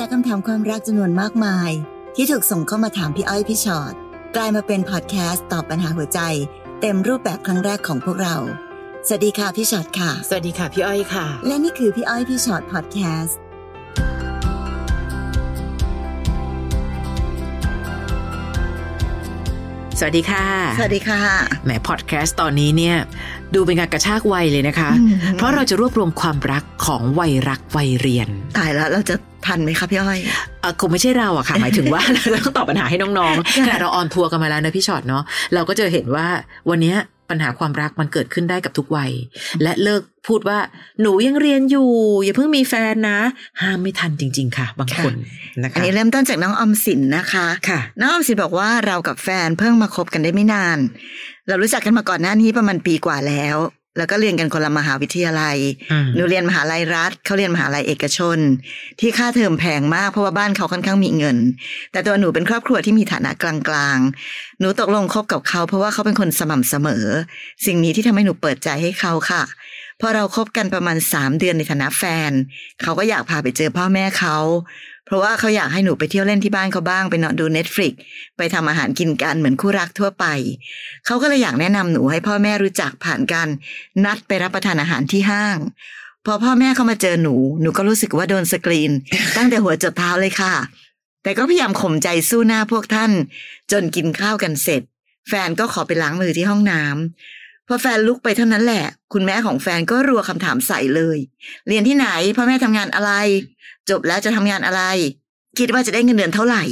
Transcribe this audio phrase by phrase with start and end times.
[0.00, 1.70] จากคำถามความรักจำนวนมากมาย
[2.16, 3.94] ที่ถูกส่งเข้ามาถามพี่อ้อยพี่ชอ็อต
[4.36, 6.20] กลายมาเป็นพอดแคสต์ตอบปัญหาหัวใจ
[6.80, 8.36] เต็มรูปแบบครั้งแรกของพวกเรา
[9.06, 13.38] สวัสดีค่ะพี่ชอ็อตค่ะ สวัสดีค่ะพี่อ้อยค่ะ และนี่คือพี่อ้อยพี่ชอ็อตพอดแคสต์
[19.98, 20.46] สวัสดีค่ะ
[20.78, 21.20] สวัสดีค่ะ
[21.64, 22.96] แหมพอดแคสต์ตอนนี้เนี่ย
[23.54, 28.28] ดูเป็นการกระชากวัยเลยนะคะอืมเพราะเราจะรวบรวมความรักของวัยรักวัยเรียน
[28.58, 29.16] ตายแล้วเราจะ
[29.46, 30.18] ทันไหมคะพี่อ้อย
[30.60, 32.02] เออคงไม่ใช่เราอะค่ะ หมายถึงว่า
[32.32, 35.22] เราต้องตอบปัญหาให้น้องๆขณะเราออนทัวร์กันมาแล้วนะพี่ช็อตเนาะ
[35.54, 36.26] เราก็จะเห็นว่า
[36.70, 36.98] วันเนี้ย
[37.30, 39.10] ปัญหาความรักมันเกิดขึ้นได้กับทุกวัย
[39.62, 40.58] และเลิกพูดว่า
[41.00, 41.88] หนูยังเรียนอยู่
[42.24, 43.18] อย่าเพิ่งมีแฟนนะ
[43.60, 45.14] ห้ามไม่ทันจริง ๆ ค่ะ บางคน
[45.62, 50.78] นะอันคะนี้เริ่มต้นจากน้องออมสินนะคะค่ะ น้องออมสินบอกว่าเรากับแฟนเพิ่งมาคบกันได้ไม่นาน
[51.48, 53.56] เรารู้จักกันมาก่อนหน้านี้ประมาณปีกว่าแล้ว
[53.96, 55.56] แล้วก็เรียนกันคนละมหาวิทยาลัย
[55.92, 58.38] อืมหนูเรียนมหาลัยรัฐเขาเรียนมหาลัยเอกชน
[59.00, 61.36] ที่ค่าเทอมแพงมากเพราะว่าบ้านเขาค่อนข้างมีเงิน
[61.92, 67.04] แต่ตัวหนูเป็นครอบครัวที่มีฐานะกลางๆ หนูตกลงคบกับเขา เพราะว่าเขาเป็นคนสม่ำเสมอ
[67.66, 69.42] สิ่งนี้ที่ทำให้หนูเปิดใจให้เขาค่ะ
[70.00, 72.30] พอเราคบกันประมาณสามเดือนในฐานะแฟน
[72.82, 74.36] เขาก็อยากพาไปเจอพ่อแม่เขา
[75.06, 77.92] เพราะว่าเขาอยากให้หนูไปเที่ยวเล่นที่บ้านเขาบ้าง ไปนอนดู Netflix
[78.36, 80.26] ไปทำอาหารกินกันเหมือนคู่รักทั่วไป
[81.06, 83.48] เขาก็เลยอยากแนะนำหนูให้พ่อแม่รู้จักผ่านการ
[84.04, 85.58] นัดไปรับประทานอาหารที่ห้าง
[86.26, 88.92] พอพ่อแม่เขามาเจอหนู หนูก็รู้สึกว่าโดนสกรีน
[89.36, 90.54] ตั้งแต่หัวจดเท้าเลยค่ะ
[91.22, 93.12] แต่ก็พยายามข่มใจสู้หน้าพวกท่าน
[93.72, 94.82] จนกินข้าวกันเสร็จ
[95.28, 97.35] แฟนก็ขอไปล้างมือที่ห้องน้ำ
[97.68, 101.18] พอแฟนลุกไปเท่านั้นแหละ คุณแม่ของแฟนก็รัวคำถามใส่เลย
[101.68, 103.12] เรียนที่ไหนพ่อแม่ทำงานอะไร
[103.90, 104.82] จบแล้วจะทำงานอะไร
[105.58, 106.64] คิดว่าจะได้เงินเดือนเท่าไหร่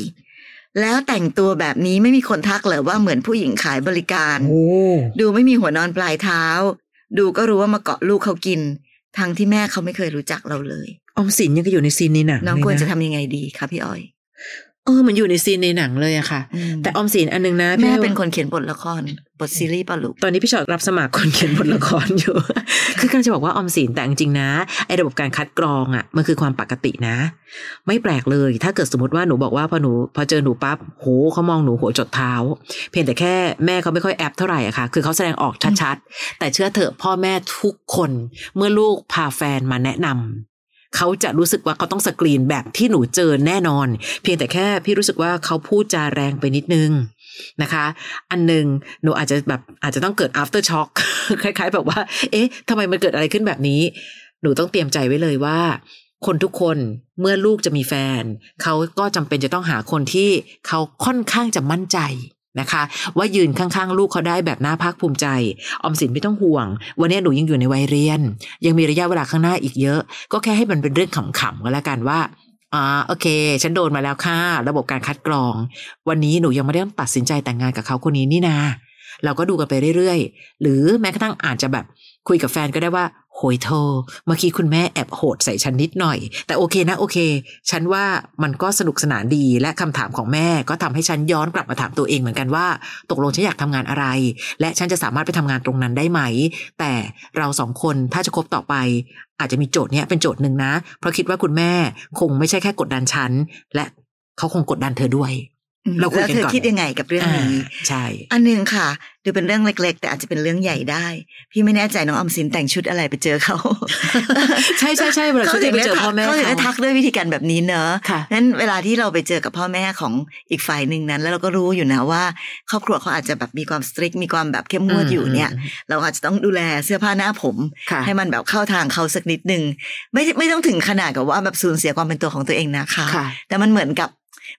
[0.80, 4.64] แล้วแต่งตัวแบบนี้ไม่มีคนทักเหรอว่าเหมือนผู้หญิงขายบริการโอ้
[5.20, 6.44] ดูไม่มีหัวนอนปลายเท้า
[7.18, 8.60] ดูก็รู้ว่ามาเกาะลูกเขากิน
[9.18, 14.00] ทั้งที่แม่เขาไม่เคยรู้จักเราเลย ออมสินยังก็อยู่ในซีนในหนังน้องควรเลยจะทำยังไงดีคะพี่อ้อย
[14.84, 19.02] เออเหมันอยู่ในซีนในหนังเลยอะค่ะอืมแต่ออมสินอันนึงนะแม่พี่เป็นคนเขียนบทละคร
[19.40, 22.36] บทซีรีส์ปะลูก ตอนนี้พี่ชอตรับสมัครคนเขียนบทละครอยู่
[22.98, 24.50] คือกำลังจะบอกว่าออมสินแต่จริงๆนะ
[24.86, 27.16] ไอ้ระบบการคัดกรองอะมันคือความปกตินะ
[27.86, 32.32] ไม่แปลกเลย ถ้าเกิดสมมติว่าหนูบอกว่าพอหนู พอเจอหนูปั๊บโหเขามองหนูหัวจดเท้า
[32.90, 33.34] เพียงแต่แค่
[33.66, 38.10] แม่เขาไม่ค่อยแอปเท่าไหร่อะค่ะ คือเขาแสดงออกชัดๆ แต่เชื่อเถอะพ่อแม่ทุกคน
[38.56, 43.88] เมื่อลูกพาแฟนมาแนะนำเขาจะรู้สึกว่าเขาต้องสกรีนแบบที่หนูเจอแน่นอน
[44.22, 46.90] เพียงแต่แค่พี่รู้สึกว่าเขาพูดจาแรงไปนิดนึง
[47.62, 47.84] นะคะ
[48.30, 48.64] อันหนึ่ง
[49.02, 50.88] หนูอาจจะแบบอาจจะต้องเกิด after shock
[51.42, 51.98] คล้าย ๆ แบบว่า
[52.32, 53.80] เอ๊ะทำไมมันเกิดอะไรขึ้นแบบนี้
[54.42, 55.60] หนูต้องเตรียมใจไว้เลยว่า
[56.26, 56.76] คนทุกคน
[57.20, 58.22] เมื่อลูกจะมีแฟน
[58.62, 60.30] เขาก็จำเป็นจะต้องหาคนที่
[60.66, 61.98] เขาค่อนข้างจะมั่นใจ
[62.60, 62.82] นะคะ
[63.16, 65.26] ว่ายืนข้างๆ ลูกเขาได้แบบน่าภาคภูมิใจ
[65.82, 66.66] ออมสินไม่ต้องห่วง
[67.00, 68.20] วันนี้หนูยังอยู่ในวัยเรียน
[68.66, 70.00] ยังมีระยะเวลาข้างหน้าอีกเยอะ
[70.32, 72.18] ก็แค่ให้มันเป็นเรื่องขำๆก็แล้วกันว่า
[72.74, 73.26] อ่าโอเค
[73.62, 75.54] ฉันโดนมาแล้วค่ะ ระบบการคัดกรอง
[76.08, 78.56] วันนี้หนูยังไม่ได้ตัดสินใจแต่งงานกับเขาคนนี้นี่นา
[79.24, 81.84] เราก็ดูกันไปเรื่อยๆ หรือแม้กระทั่งอาจจะแบบ
[82.28, 83.04] คุยกับแฟนก็ได้ว่า
[83.36, 83.68] โหยโท
[84.26, 87.16] เมื่อกี้คุณแม่แอบโหดใส่ฉันนิดหน่อย แต่โอเคนะโอเค
[87.70, 88.04] ฉันว่า
[88.42, 92.66] มันก็สนุกสนานดีและคำถามของแม่ก็ทำให้ฉันย้อนกลับมาถามตัวเองเหมือนกันว่า
[93.10, 94.06] ตกลงฉันอยากทำงานอะไร
[94.60, 96.20] และฉันจะสามารถไปทำงานตรงนั้นได้ไหม
[96.78, 96.92] แต่
[97.36, 98.74] เราสองคนถ้าจะคบต่อไป
[99.40, 101.72] อาจจะมีโจทย์เนี้ยเป็นโจทย์หนึ่งนะ เพราะคิดว่าคุณแม่
[102.20, 103.32] คงไม่ใช่แค่กดดันฉัน
[103.74, 103.84] และ
[104.38, 105.32] เขาคงกดดันเธอด้วย
[106.00, 108.88] เราคุยแล้วกันเธอก่อนคิดยังไงกับเรื่องนี้อ่าใช่ อันหนึ่งค่ะ
[109.24, 111.06] ดูเป็นเรื่องเล็ก ๆ แต่อาจจะเป็นเรื่องใหญ่ได้
[111.52, 113.56] พี่ไม่แน่ใจน้องออมสินแต่งชุดอะไรไปเจอเขา
[114.78, 120.12] ใช่ใช่ใช่เวลาเขาจะไปเจอพ่อแม่เขาถึงได้เขาทักด้วยวิธีการแบบนี้เนอะค่ะนั้นเวลาที่เราไปเจอกับพ่อแม่ของ
[120.50, 122.22] อีกฝ่ายหนึ่งนั้น แล้วเราก็รู้อยู่นะว่า
[122.70, 125.50] ครอบครัวเขาอาจจะแบบมีความสตริกมีความแบบเข้มงวดอยู่เนี่ย
[125.88, 127.56] เราอาจจะต้องดูแลเสื้อผ้าหน้าผม
[127.90, 129.62] ค่ะให้มันแบบเข้าทางเขาสักนิดนึง
[130.12, 134.10] ไม่ไม่ต้องถึงขนาดกับว่าแบบสูญเสียความเป็นตัวของตัวเองนะคะค่ะแต่มันเหมือนกับ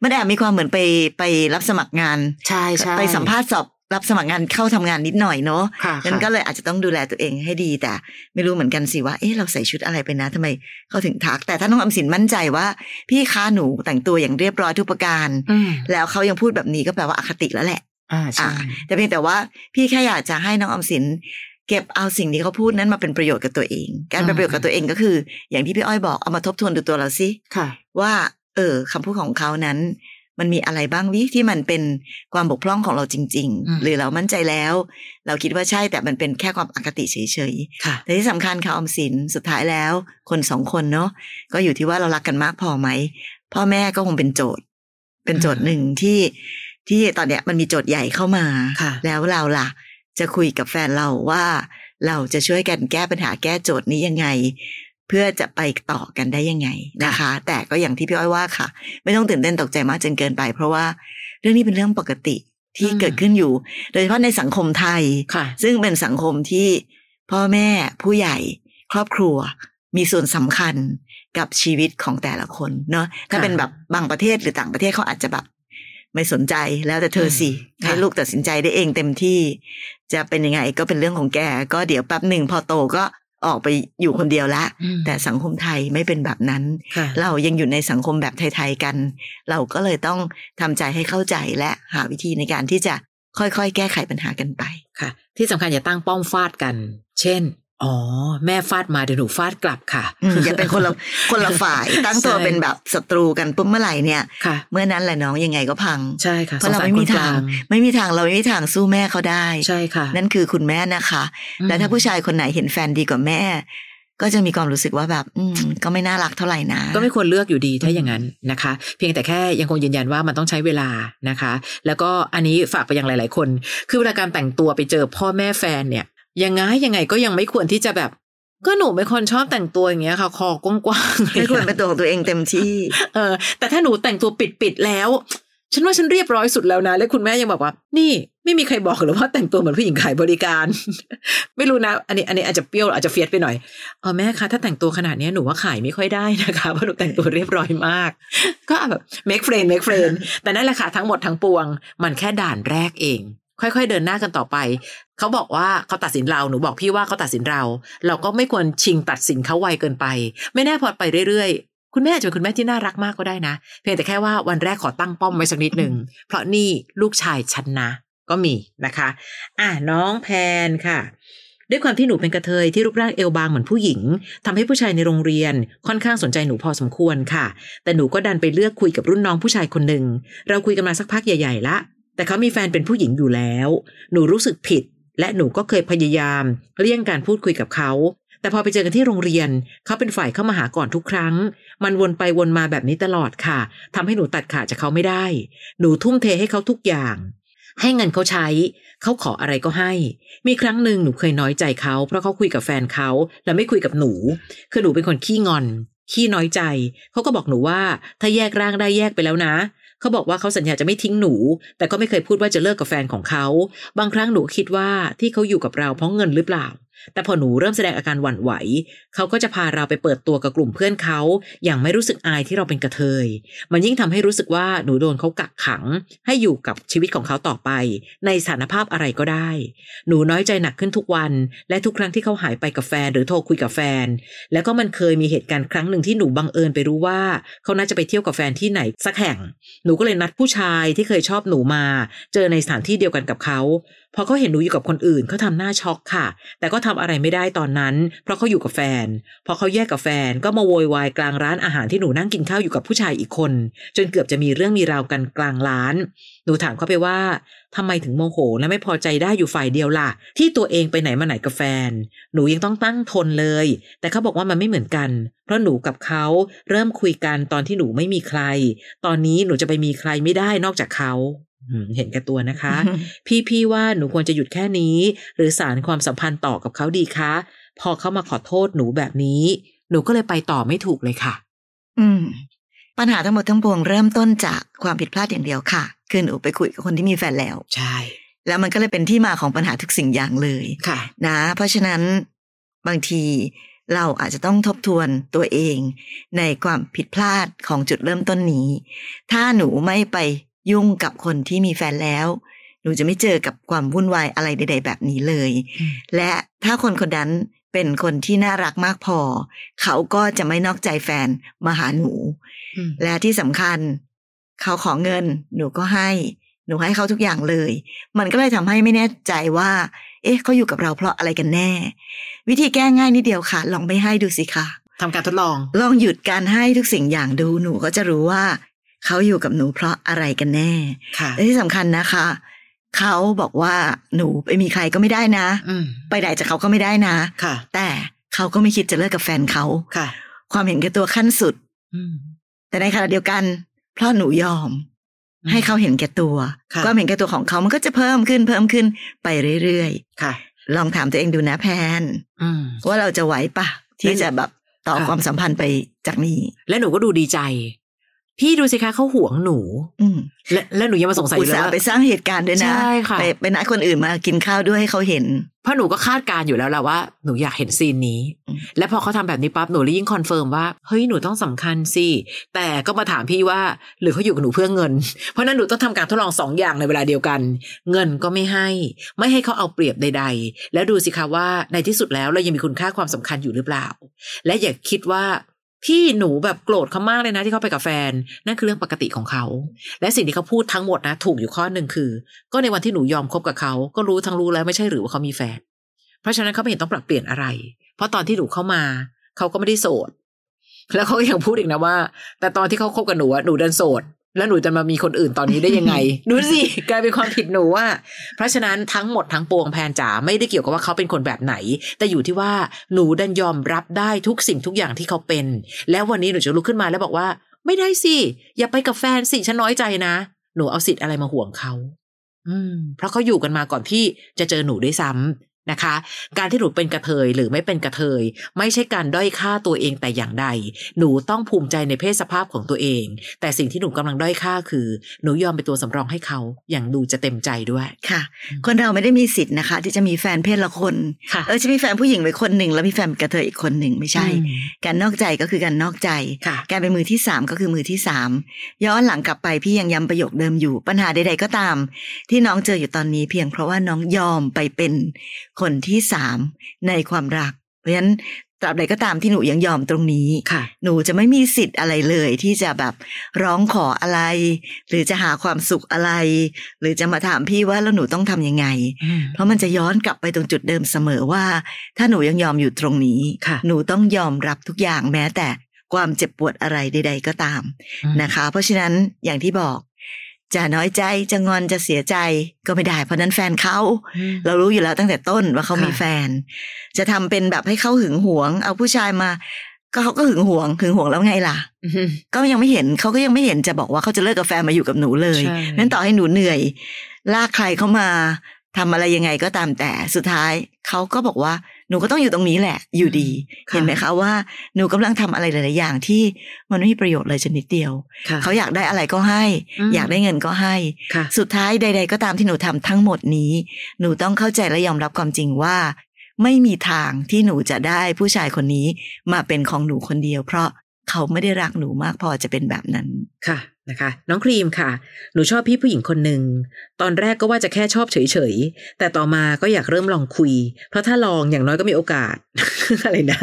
[0.04, 0.80] มันแอบมีความเหมือนไป
[1.18, 7.94] ไปรับสมัครงาน ใช่ใช่ไปสัมภาษณ์สอบรับสมัครงานเข้าทำงานนิดหน่อยเนาะค่ะนั้นก็ค่ะเลยอาจจะต้องดูแลตัวเองให้ดีแต่
[8.34, 10.48] ไม่รู้เหมือนกันสิว่า เอ๊ะเราใส่ชุดอะไรไปนะทำไม
[10.90, 12.68] เขาถึงทัก แต่ถ้าน้องอมสินมั่นใจว่า
[13.10, 17.82] พี่ค้าหนูแต่งตัวอย่างเรียบร้อยทุกประการอืมแล้วเขายังพูดแบบนี้ก็แปลว่าอคติแล้วแหละ
[18.14, 18.52] อ่าใช่อ่า
[18.86, 19.36] แต่เพียงแต่ว่า
[19.76, 21.04] พี่แค่อยากจะให้น้องอมสิน
[21.70, 25.16] เก็บเอาสิ่งที่เขาพูดนั้นมาเป็นประโยชน์กับตัวเอง การเป็นประโยชน์กับตัวเองก็คือ
[25.52, 27.68] อย่างที่พี่อ้อยบอกเอามาทบทวนดูตัวเราสิค่ะ
[28.00, 28.14] ว่า
[28.56, 29.80] เออคำพูดของเขานั้น
[30.40, 31.82] มันมีอะไรบ้างวิที่มันเป็น
[32.34, 34.74] ความบกพร่องของเราจริงอืมๆหรือเรามั่นใจแล้ว
[35.28, 37.18] เราคิดว่าใช่แต่มันเป็นแค่ความอคติเฉ
[37.52, 37.54] ย
[37.86, 39.94] ค่ะๆแต่ที่สำคัญค่ะออมสินสุดท้ายแล้ว
[40.30, 41.10] คนสองคนเนาะ
[41.54, 42.90] ก็อยู่ที่ว่าเรารักกันมากพอไหม
[43.54, 44.64] พ่อแม่ก็คงเป็นโจทย์
[45.26, 46.20] เป็นโจทย์หนึ่งที่
[46.90, 48.46] ที่ตอนเนี้ยมันมีโจทย์ใหญ่เข้ามา
[48.82, 49.68] ค่ะแล้วเราล่ะ
[50.20, 51.46] จะคุยกับแฟนเราว่า
[52.08, 54.26] เราจะช่วยกันแก้ปัญหาแก้โจทย์นี้ยังไง
[55.08, 55.62] เพื่อจะไป
[55.92, 56.70] ต่อกันได้ยังไง
[57.06, 58.68] นะคะ แต่ก็อย่างที่พี่อ้อยว่าค่ะ
[59.04, 60.86] ไม่ต้องตื่นเต้นตกใจมากจนเกินไป เพราะว่า
[61.42, 62.36] เรื่องนี้เป็นเรื่องปกติ
[62.78, 63.52] ที่อืมเกิดขึ้นอยู่
[63.92, 65.04] โดยเฉพาะในสังคมไทย
[65.36, 66.68] ค่ะซึ่งเป็นสังคมที่
[67.32, 67.68] พ่อแม่
[68.04, 68.38] ผู้ใหญ่
[68.94, 69.36] ครอบครัว
[69.98, 70.76] มีส่วนสำคัญ
[71.38, 75.46] กับชีวิตของแต่ละคนเนาะถ้าค่ะเป็นแบบบางประเทศหรือต่างประเทศเขาอาจจะแบบ
[76.14, 76.56] ไม่สนใจ
[76.88, 79.40] แล้วแต่เธอสิอืมค่ะให้ลูกตัดสินใจได้เองเต็มที่
[80.14, 81.40] จะเป็นยังไงก็เป็นเรื่องของแก
[81.74, 83.04] ก็เดี๋ยวแป๊บหนึ่งพอโตก็
[83.48, 83.68] ออกไป
[84.02, 86.64] อยู่คนเดียวละอืมแต่สังคมไทยไม่เป็นแบบนั้น
[86.98, 88.96] ค่ะเรายังอยู่ในสังคมแบบไทยๆกัน
[89.50, 90.20] เราก็เลยต้อง
[90.62, 92.96] ทำใจให้เข้าใจและหาวิธีในการที่จะ
[93.40, 94.64] ค่อยๆ แก้ไขปัญหากันไป
[95.00, 96.76] ค่ะ ที่สำคัญอย่าตั้งป้อมฟาดกัน
[97.22, 97.42] เช่น
[97.84, 97.94] อ๋อ
[98.46, 100.92] แม่ฟาดมาเดี๋ยวหนูฟาดกลับค่ะอืมอย่าเป็นคนละ
[101.32, 111.24] คนละฝ่ายตั้งตัวใช่เป็นแบบศัตรูกันปุ๊บเมื่อไหร่เนี่ยค่ะเมื่อนั้นแหละน้องยังไงก็พังใช่ค่ะเพราะเราสสไม่มีคนกทาลงไม่มีทางเราไม่มีทางสู้แม่เขาได้ใช่ค่ะ นั่นคือคุณแม่นะคะ
[111.62, 113.42] อืมแล้วถ้าผู้ชายคนไหนเห็นแฟนดีกว่าแม่
[114.22, 120.90] ก็จะมีความรู้สึกว่าแบบ อืมก็ไม่น่ารักเท่าไหร่นะ ก็ไม่ควรเลือกอยู่ดีถ้าอย่างนั้นนะคะ เพียงแต่แค่ยังคงยืนยันว่ามันต้องใช้เวลา
[121.30, 121.54] นะคะ
[121.86, 123.48] แล้วก็อันนี้ฝากไปยังหลาย ๆ คน
[123.90, 126.06] คือเวลาการแต่งตัวไปเจอพ่อแม่แฟนเนี่ย
[126.44, 128.12] ยังไงยังไงก็ยังไม่ควรที่จะแบบ
[128.66, 132.74] ก็หนูเป็นคนชอบแต่งตัวอย่างเงี้ยค่ะ คอกว้างๆไม่ควรเป็นตัวของตัวเองเต็มที่
[133.16, 134.30] เออ แต่ถ้าหนูแต่งตัว
[134.62, 135.10] ปิดๆแล้ว
[135.74, 138.12] ฉันว่าฉันเรียบร้อยสุดแล้วนะ แล้วคุณแม่ยังบอกว่า นี่
[138.44, 140.66] ไม่มีใครบอกหรือว่าแต่งตัวเหมือนผู้หญิงขายบริการ
[141.58, 143.56] ไม่รู้นะ อันนี้ อันนี้อาจจะเปรี้ยวอาจจะเฟียสไปหน่อย
[144.02, 148.12] เออแม่คะถ้าแต่งตัวขนาดเนี้ยหนูว่าขายไม่ค่อยได้นะคะเพราะหนูแต่งตัวเรียบร้อยมาก
[148.70, 151.66] ก็แบบ make friend make friend แต่นั่นแหละค่ะทั้งหมดทั้งปวง
[152.04, 153.22] มันแค่ด่านแรกเอง
[153.62, 154.58] ค่อยๆ เดินหน้ากันต่อไป
[155.20, 157.62] เขาบอกว่าเขาตัดสินเรา หนูบอกพี่ว่าเขาตัดสินเรา
[158.08, 160.06] เราก็ไม่ควรชิงตัดสินเขาไวเกินไป
[160.54, 165.94] ไม่แน่พอไปเรื่อยๆ คุณแม่อาจจะเป็นคุณแม่ที่น่ารักมากก็ได้นะ เพียงแต่แค่ว่าวันแรกขอตั้งป้อมไว้สักนิดหนึ่ง
[166.28, 166.70] เพราะนี่
[167.02, 167.90] ลูกชายฉันนะ
[168.30, 168.54] ก็มี
[168.86, 169.08] นะคะ
[169.60, 170.28] อะน้องแพ
[170.68, 171.00] นค่ะ
[171.72, 174.00] ด้วยความที่หนูเป็นกระเทยที่รูปร่างเอวบางเหมือนผู้หญิง
[174.46, 175.54] ทำให้ผู้ชายในโรงเรียน
[175.88, 177.46] ค่อนข้างสนใจหนูพอสมควรค่ะ
[177.84, 180.04] แต่หนูก็ดันไปเลือกคุยกับรุ่นน้องผู้ชายคนหนึ่ง
[180.50, 181.78] เราคุยกันมาสักพักใหญ่ๆละ
[182.16, 183.70] แต่เขามีแฟนเป็นผู้หญิงอยู่แล้ว
[184.12, 184.84] หนูรู้สึกผิด
[185.20, 186.44] และหนูก็เคยพยายาม
[186.80, 187.92] เลี่ยงการพูดคุยกับเขา
[188.42, 189.50] แต่พอไปเจอกันที่โรงเรียน
[189.86, 191.36] เขาเป็นฝ่ายเข้ามาหาก่อนทุกครั้ง
[191.84, 193.60] มันวนไปวนมาแบบนี้ตลอดค่ะ
[193.96, 195.26] ทำให้หนูตัดขาดจากเขาไม่ได้
[195.80, 197.16] หนูทุ่มเทให้เขาทุกอย่าง
[197.82, 198.48] ให้เงินเขาใช้
[199.02, 199.92] เขาขออะไรก็ให้
[200.48, 203.10] มีครั้งหนึ่งหนูเคยน้อยใจเขาเพราะเขาคุยกับแฟนเขา
[203.46, 204.12] แล้วไม่คุยกับหนู
[204.72, 205.66] คือหนูเป็นคนขี้งอน
[206.12, 206.62] ขี้น้อยใจ
[207.12, 207.82] เขาก็บอกหนูว่า
[208.22, 209.54] ถ้าแยกร่างได้แยกไปแล้วนะ
[210.06, 211.34] เขาบอกว่าเขาสัญญาจะไม่ทิ้งหนู
[211.78, 213.46] แต่ก็ไม่เคยพูดว่าจะเลิกกับแฟนของเขา
[214.00, 216.66] บางครั้งหนูคิดว่าที่เขาอยู่กับเราเพราะเงินหรือเปล่า
[217.14, 218.52] แต่พอหนูเริ่มแสดงอาการหวั่นไหว
[219.16, 221.20] เขาก็จะพาเราไปเปิดตัวกับกลุ่มเพื่อนเขา
[221.66, 223.28] อย่างไม่รู้สึกอายที่เราเป็นกระเทย
[223.72, 225.84] มันยิ่งทำให้รู้สึกว่าหนูโดนเขากักขัง
[226.26, 227.70] ให้อยู่กับชีวิตของเขาต่อไป
[228.26, 229.50] ในสถานภาพอะไรก็ได้
[230.08, 231.32] หนูน้อยใจหนักขึ้นทุกวัน
[231.70, 234.08] และทุกครั้งที่เขาหายไปกับแฟนหรือโทรคุยกับแฟน
[234.54, 237.22] แล้วก็มันเคยมีเหตุการณ์ครั้งหนึ่งที่หนูบังเอิญไปรู้ว่า
[237.64, 239.38] เขาน่าจะไปเที่ยวกับแฟนที่ไหนสักแห่ง
[239.86, 241.86] หนูก็เลยนัดผู้ชายที่เคยชอบหนูมา
[242.34, 243.60] เจอในสถานที่เดียวกันกับเขา
[244.16, 246.26] พอเขาเห็นหนูอยู่กับคนอื่นเขาทำหน้าช็อกค่ะ
[246.60, 249.06] แต่ก็ทำอะไรไม่ได้ตอนนั้น เพราะเขาอยู่กับแฟน
[249.46, 253.52] พอเขาแยกกับแฟนก็มาโวยวายกลางร้านอาหารที่หนูนั่งกินข้าวอยู่กับผู้ชายอีกคน
[253.98, 255.96] จนเกือบจะมีเรื่องมีราวกันกลางร้าน
[256.46, 257.20] หนูถามเขาไปว่า
[257.76, 261.92] ทำไมถึงโมโหและไม่พอใจได้อยู่ฝ่ายเดียวล่ะ ที่ตัวเองไปไหนมาไหนกับแฟน
[262.34, 263.68] หนูยังต้องตั้งทนเลย
[264.00, 265.10] แต่เขาบอกว่ามันไม่เหมือนกัน
[265.46, 266.26] เพราะหนูกับเขา
[266.70, 268.42] เริ่มคุยกันตอนที่หนูไม่มีใคร
[269.06, 271.14] ตอนนี้หนูจะไปมีใครไม่ได้นอกจากเขา
[271.96, 272.76] เห็นแก่ตัวนะคะ
[273.28, 274.98] พี่พี่ว่าหนูควรจะหยุดแค่นี้
[275.36, 277.34] หรือสารความสัมพันธ์ต่อกับเขาดีคะ
[277.80, 279.44] พอเขามาขอโทษหนูแบบนี้
[279.92, 281.34] หนูก็เลยไปต่อไม่ถูกเลยค่ะ
[282.00, 282.22] อืม
[283.00, 287.96] ปัญหาทั้งหมดทั้งปวงเริ่มต้นจากความผิดพลาดอย่างเดียวค่ะ คือหนูไปคุยกับคนที่มีแฟนแล้ว ใช่
[288.48, 292.02] แล้วมันก็เลยเป็นที่มาของปัญหาทุกสิ่งอย่างเลยค่ะ นะ เพราะฉะนั้น
[292.88, 293.24] บางที
[293.96, 295.78] เราอาจจะต้องทบทวนตัวเอง
[296.38, 298.68] ในความผิดพลาดของจุดเริ่มต้นนี้
[299.32, 300.18] ถ้าหนูไม่ไป
[300.72, 302.28] ยุ่งกับคนที่มีแฟนแล้ว
[302.82, 306.32] หนูจะไม่เจอกับความวุ่นวายอะไรใด ๆ แบบนี้เลยอืมและ
[306.64, 307.32] ถ้าคนคนนั้น
[307.74, 309.20] เป็นคนที่น่ารักมากพอ
[309.82, 311.28] เขาก็จะไม่นอกใจแฟน
[311.66, 312.12] มาหาหนู
[312.78, 313.80] อืมและที่สำคัญ
[314.62, 315.26] เขาขอเงิน
[315.58, 316.10] หนูก็ให้
[316.68, 317.72] หนูให้เขาทุกอย่างเลย
[318.18, 319.72] มันก็เลยทำให้ไม่แน่ใจว่า
[320.24, 321.72] เอ๊ะเขาอยู่กับเราเพราะอะไรกันแน่
[322.50, 324.68] วิธีแก้ง่ายนิดเดียวค่ะ ลองไม่ให้ดูสิค่ะ
[325.02, 328.44] ทำการทดลอง ลองหยุดการให้ทุกสิ่งอย่างดูหนูก็จะรู้ว่า
[329.06, 330.72] เขาอยู่กับหนูเพราะอะไรกันแน่
[331.20, 332.26] ค่ะและที่สำคัญนะคะ
[332.98, 333.76] เขาบอกว่า
[334.16, 337.88] หนูไปมีใครก็ไม่ได้นะอืมไปไหนจากเขาก็ไม่ได้นะค่ะ แต่
[338.36, 339.66] เขาก็ไม่คิดจะเลิกกับแฟนเขา
[339.98, 340.08] ค่ะ
[340.54, 341.54] ความเห็นแก่ตัวขั้นสุด
[341.96, 342.14] อืม
[342.70, 343.44] แต่ในขณะเดียวกัน
[343.96, 344.70] เพราะหนูยอม
[345.52, 346.36] ให้เขาเห็นแก่ตัว
[346.74, 348.86] ค่ะความเห็นแก่ตัวของเขามันก็จะเพิ่มขึ้นเพิ่มขึ้น
[349.24, 349.28] ไป
[349.64, 351.68] เรื่อยค่ะๆลองถามตัวเองดูนะแพ
[352.00, 352.02] น
[352.42, 353.68] อืมว่าเราจะไหวปะ
[354.02, 354.50] ที่จะแบบ
[354.88, 355.64] ต่อค่ะความสัมพันธ์ไป
[356.08, 356.38] จากนี้
[356.70, 357.40] และหนูก็ดูดีใจ
[358.40, 359.58] พี่ดูสิคะเขาห่วงหนู
[360.02, 360.18] อืม
[360.52, 365.26] และและหนูยังมาสงสัยออุตยู่เลยส่าห์ว่าไปสร้างเหตุการณ์ด้วยนะใช่ค่ะไปไปนัดคนอื่นมากินข้าวด้วยให้เขาเห็น
[365.64, 372.08] เพราะหนูก็คาดการณ์อยู่แล้วแหละว่าหนูอยากเห็น scene นี้อืมและพอเขาทำแบบนี้ปั๊บหนูเลยยิ่ง confirm ว่าเฮ้ยหนูต้องสำคัญสิ
[372.56, 373.62] แต่ก็มาถามพี่ว่า
[374.02, 374.92] หรือเขาอยู่กับหนูเพื่อเงิน
[375.32, 377.40] เพราะฉะนั้นหนูต้องทำการทดลองสองอย่างในเวลาเดียวกัน
[377.92, 378.68] เงินก็ไม่ให้
[379.20, 383.88] ไม่ให้เขาเอาเปรียบใด ๆ แล้วดูสิคะว่าในที่สุดแล้วเรายังมีคุณค่าความสำคัญอยู่หรือเปล่า
[384.46, 385.24] และอย่าคิดว่า
[385.86, 388.12] พี่หนูแบบโกรธเขามากเลยนะที่เขาไปกับแฟน
[388.46, 389.46] นั่นคือเรื่องปกติของเขา
[390.02, 392.12] และสิ่งที่เขาพูดทั้งหมดนะถูกอยู่ข้อหนึ่งคือ
[392.54, 395.60] ก็ในวันที่หนูยอมคบกับเขา ก็รู้ทั้งรู้แล้วไม่ใช่หรือว่าเขามีแฟน
[396.22, 397.46] เพราะฉะนั้นเขาไม่เห็นต้องปรับเปลี่ยนอะไร
[397.96, 398.82] เพราะตอนที่หนูเข้ามา
[399.38, 400.10] เขาก็ไม่ได้โสด
[400.96, 401.96] แล้วเขาก็ยังพูดอีกนะว่า
[402.40, 404.02] แต่ตอนที่เขาคบกับหนูหนูเดินโสด
[404.38, 405.96] แล้วหนูจะมามีคนอื่นตอนนี้ได้ยังไง
[406.32, 407.86] ดูสิกลายเป็นความผิดหนูว่า
[408.36, 411.56] เพราะฉะนั้นทั้งหมดทั้งปวงแพนจ๋าไม่ได้เกี่ยวกับว่าเขาเป็นคนแบบไหน
[411.98, 412.52] แต่อยู่ที่ว่า
[412.94, 415.46] หนูดันยอมรับได้ทุกสิ่งทุกอย่างที่เขาเป็น
[415.92, 417.28] แล้ววันนี้หนูจะลุกขึ้นมาแล้วบอกว่า
[417.66, 418.16] ไม่ได้สิ
[418.58, 420.14] อย่าไปกับแฟนสิฉันน้อยใจนะ
[420.56, 421.74] หนูเอาสิทธิ์อะไรมาห่วงเขา
[422.48, 424.04] อืม เพราะเขาอยู่กันมาก่อนที่
[424.40, 425.96] จะเจอหนูด้วยซ้ำ นะคะ
[426.38, 428.22] การที่หนูเป็นกระเทยหรือไม่เป็นกระเทย
[428.58, 430.48] ไม่ใช่การด้อยค่าตัวเองแต่อย่างใด
[430.98, 433.06] หนูต้องภูมิใจในเพศสภาพของตัวเอง
[433.42, 434.88] แต่สิ่งที่หนูกำลังด้อยค่าคือ
[435.24, 436.40] หนูยอมเป็นตัวสำรองให้เขา
[436.72, 438.22] อย่างดูจะเต็มใจด้วยค่ะ
[438.66, 440.96] คนเราไม่ได้มีสิทธิ์นะคะ ที่จะมีแฟนเพศละคน
[441.34, 446.10] ค่ะเออจะมีแฟนผู้หญิงไปคนหนึ่งแล้วมีแฟนกระเทยอีกคนหนึ่งไม่ใช่อืมการนอกใจก็คือการนอกใจ
[446.48, 448.30] ค่ะการเป็นมือที่สามก็คือมือที่สาม
[448.86, 451.76] ย้อนหลังกลับไปพี่ยังย้ำประโยคเดิมอยู่ปัญหาใดๆก็ตาม
[452.30, 454.94] ที่น้องเจออยู่ตอนนี้เพียงเพราะว่าน้องยอมไปเป็น
[455.62, 456.38] คนที่สาม
[456.88, 458.12] ในความรัก เพราะฉะนั้น
[458.62, 462.94] ตราบใดก็ตามที่หนูยังยอมตรงนี้ค่ะ หนูจะไม่มีสิทธิ์อะไรเลย ที่จะแบบ
[463.42, 464.22] ร้องขออะไร
[464.90, 466.12] หรือจะหาความสุขอะไร
[466.80, 468.66] หรือจะมาถามพี่ว่าแล้วหนูต้องทำยังไง
[469.34, 471.44] เพราะมันจะย้อนกลับไปตรงจุดเดิมเสมอว่า
[471.98, 475.48] ถ้าหนูยังยอมอยู่ตรงนี้ค่ะหนูต้องยอมรับทุกอย่างแม้แต่
[475.94, 477.62] ความเจ็บปวดอะไรใด ๆ ก็ตาม
[478.22, 478.94] นะคะ เพราะฉะนั้น
[479.26, 479.80] อย่างที่บอก
[480.56, 482.16] จะน้อยใจจะงอนจะเสียใจ
[482.68, 483.78] ก็ไม่ได้เพราะนั้นแฟนเขา
[484.18, 486.28] อืมเรารู้อยู่แล้วตั้งแต่ต้นว่าเขาค่ะมีแฟน
[486.98, 489.30] จะทำเป็นแบบให้เขาหึงหวง เอาผู้ชายมา
[489.94, 496.60] ก็เขาก็หึงหวงหึงหวงแล้วไงล่ะอืมก็ยังไม่เห็นเขาก็ยังไม่เห็นจะบอกว่าเขาจะเลิกกับแฟนมาอยู่กับหนูเลยใช่นั้นต่อให้หนูเหนื่อย
[497.34, 498.08] ลากใครเข้ามา
[498.78, 500.54] ทำอะไรยังไงก็ตามแต่สุดท้าย
[500.88, 501.54] เขาก็บอกว่า
[501.90, 503.30] หนูก็ต้องอยู่ตรงนี้แหละ อยู่ดี
[503.70, 504.34] ค่ะเห็นไหมคะว่า
[504.76, 506.22] หนูกำลังทำอะไรหลาย ๆ อย่างที่
[506.72, 507.92] มันไม่มีประโยชน์เลยชนิดเดียว
[508.30, 509.44] ค่ะเขาอยากได้อะไรก็ให้
[509.80, 510.76] อืมอยากได้เงินก็ให้
[511.14, 513.52] ค่ะสุดท้ายใด ๆ ก็ตามที่หนูทำทั้งหมดนี้
[514.00, 515.78] หนูต้องเข้าใจและยอมรับความจริงว่า
[516.44, 518.88] ไม่มีทางที่หนูจะได้ผู้ชายคนนี้
[519.32, 520.70] มาเป็นของหนูคนเดียว เพราะ
[521.10, 523.08] เขาไม่ได้รักหนูมากพอจะเป็นแบบนั้น
[523.48, 523.58] ค่ะ
[523.90, 524.90] นะคะ น้องครีมค่ะ
[525.34, 526.42] หนูชอบพี่ผู้หญิงคนหนึ่ง
[527.02, 528.18] ตอนแรกก็ว่าจะแค่ชอบเฉ
[528.52, 530.54] ยๆ แต่ต่อมาก็อยากเริ่มลองคุย
[530.90, 532.36] เพราะถ้าลองอย่างน้อยก็มีโอกาส
[533.06, 533.40] อะไรนะ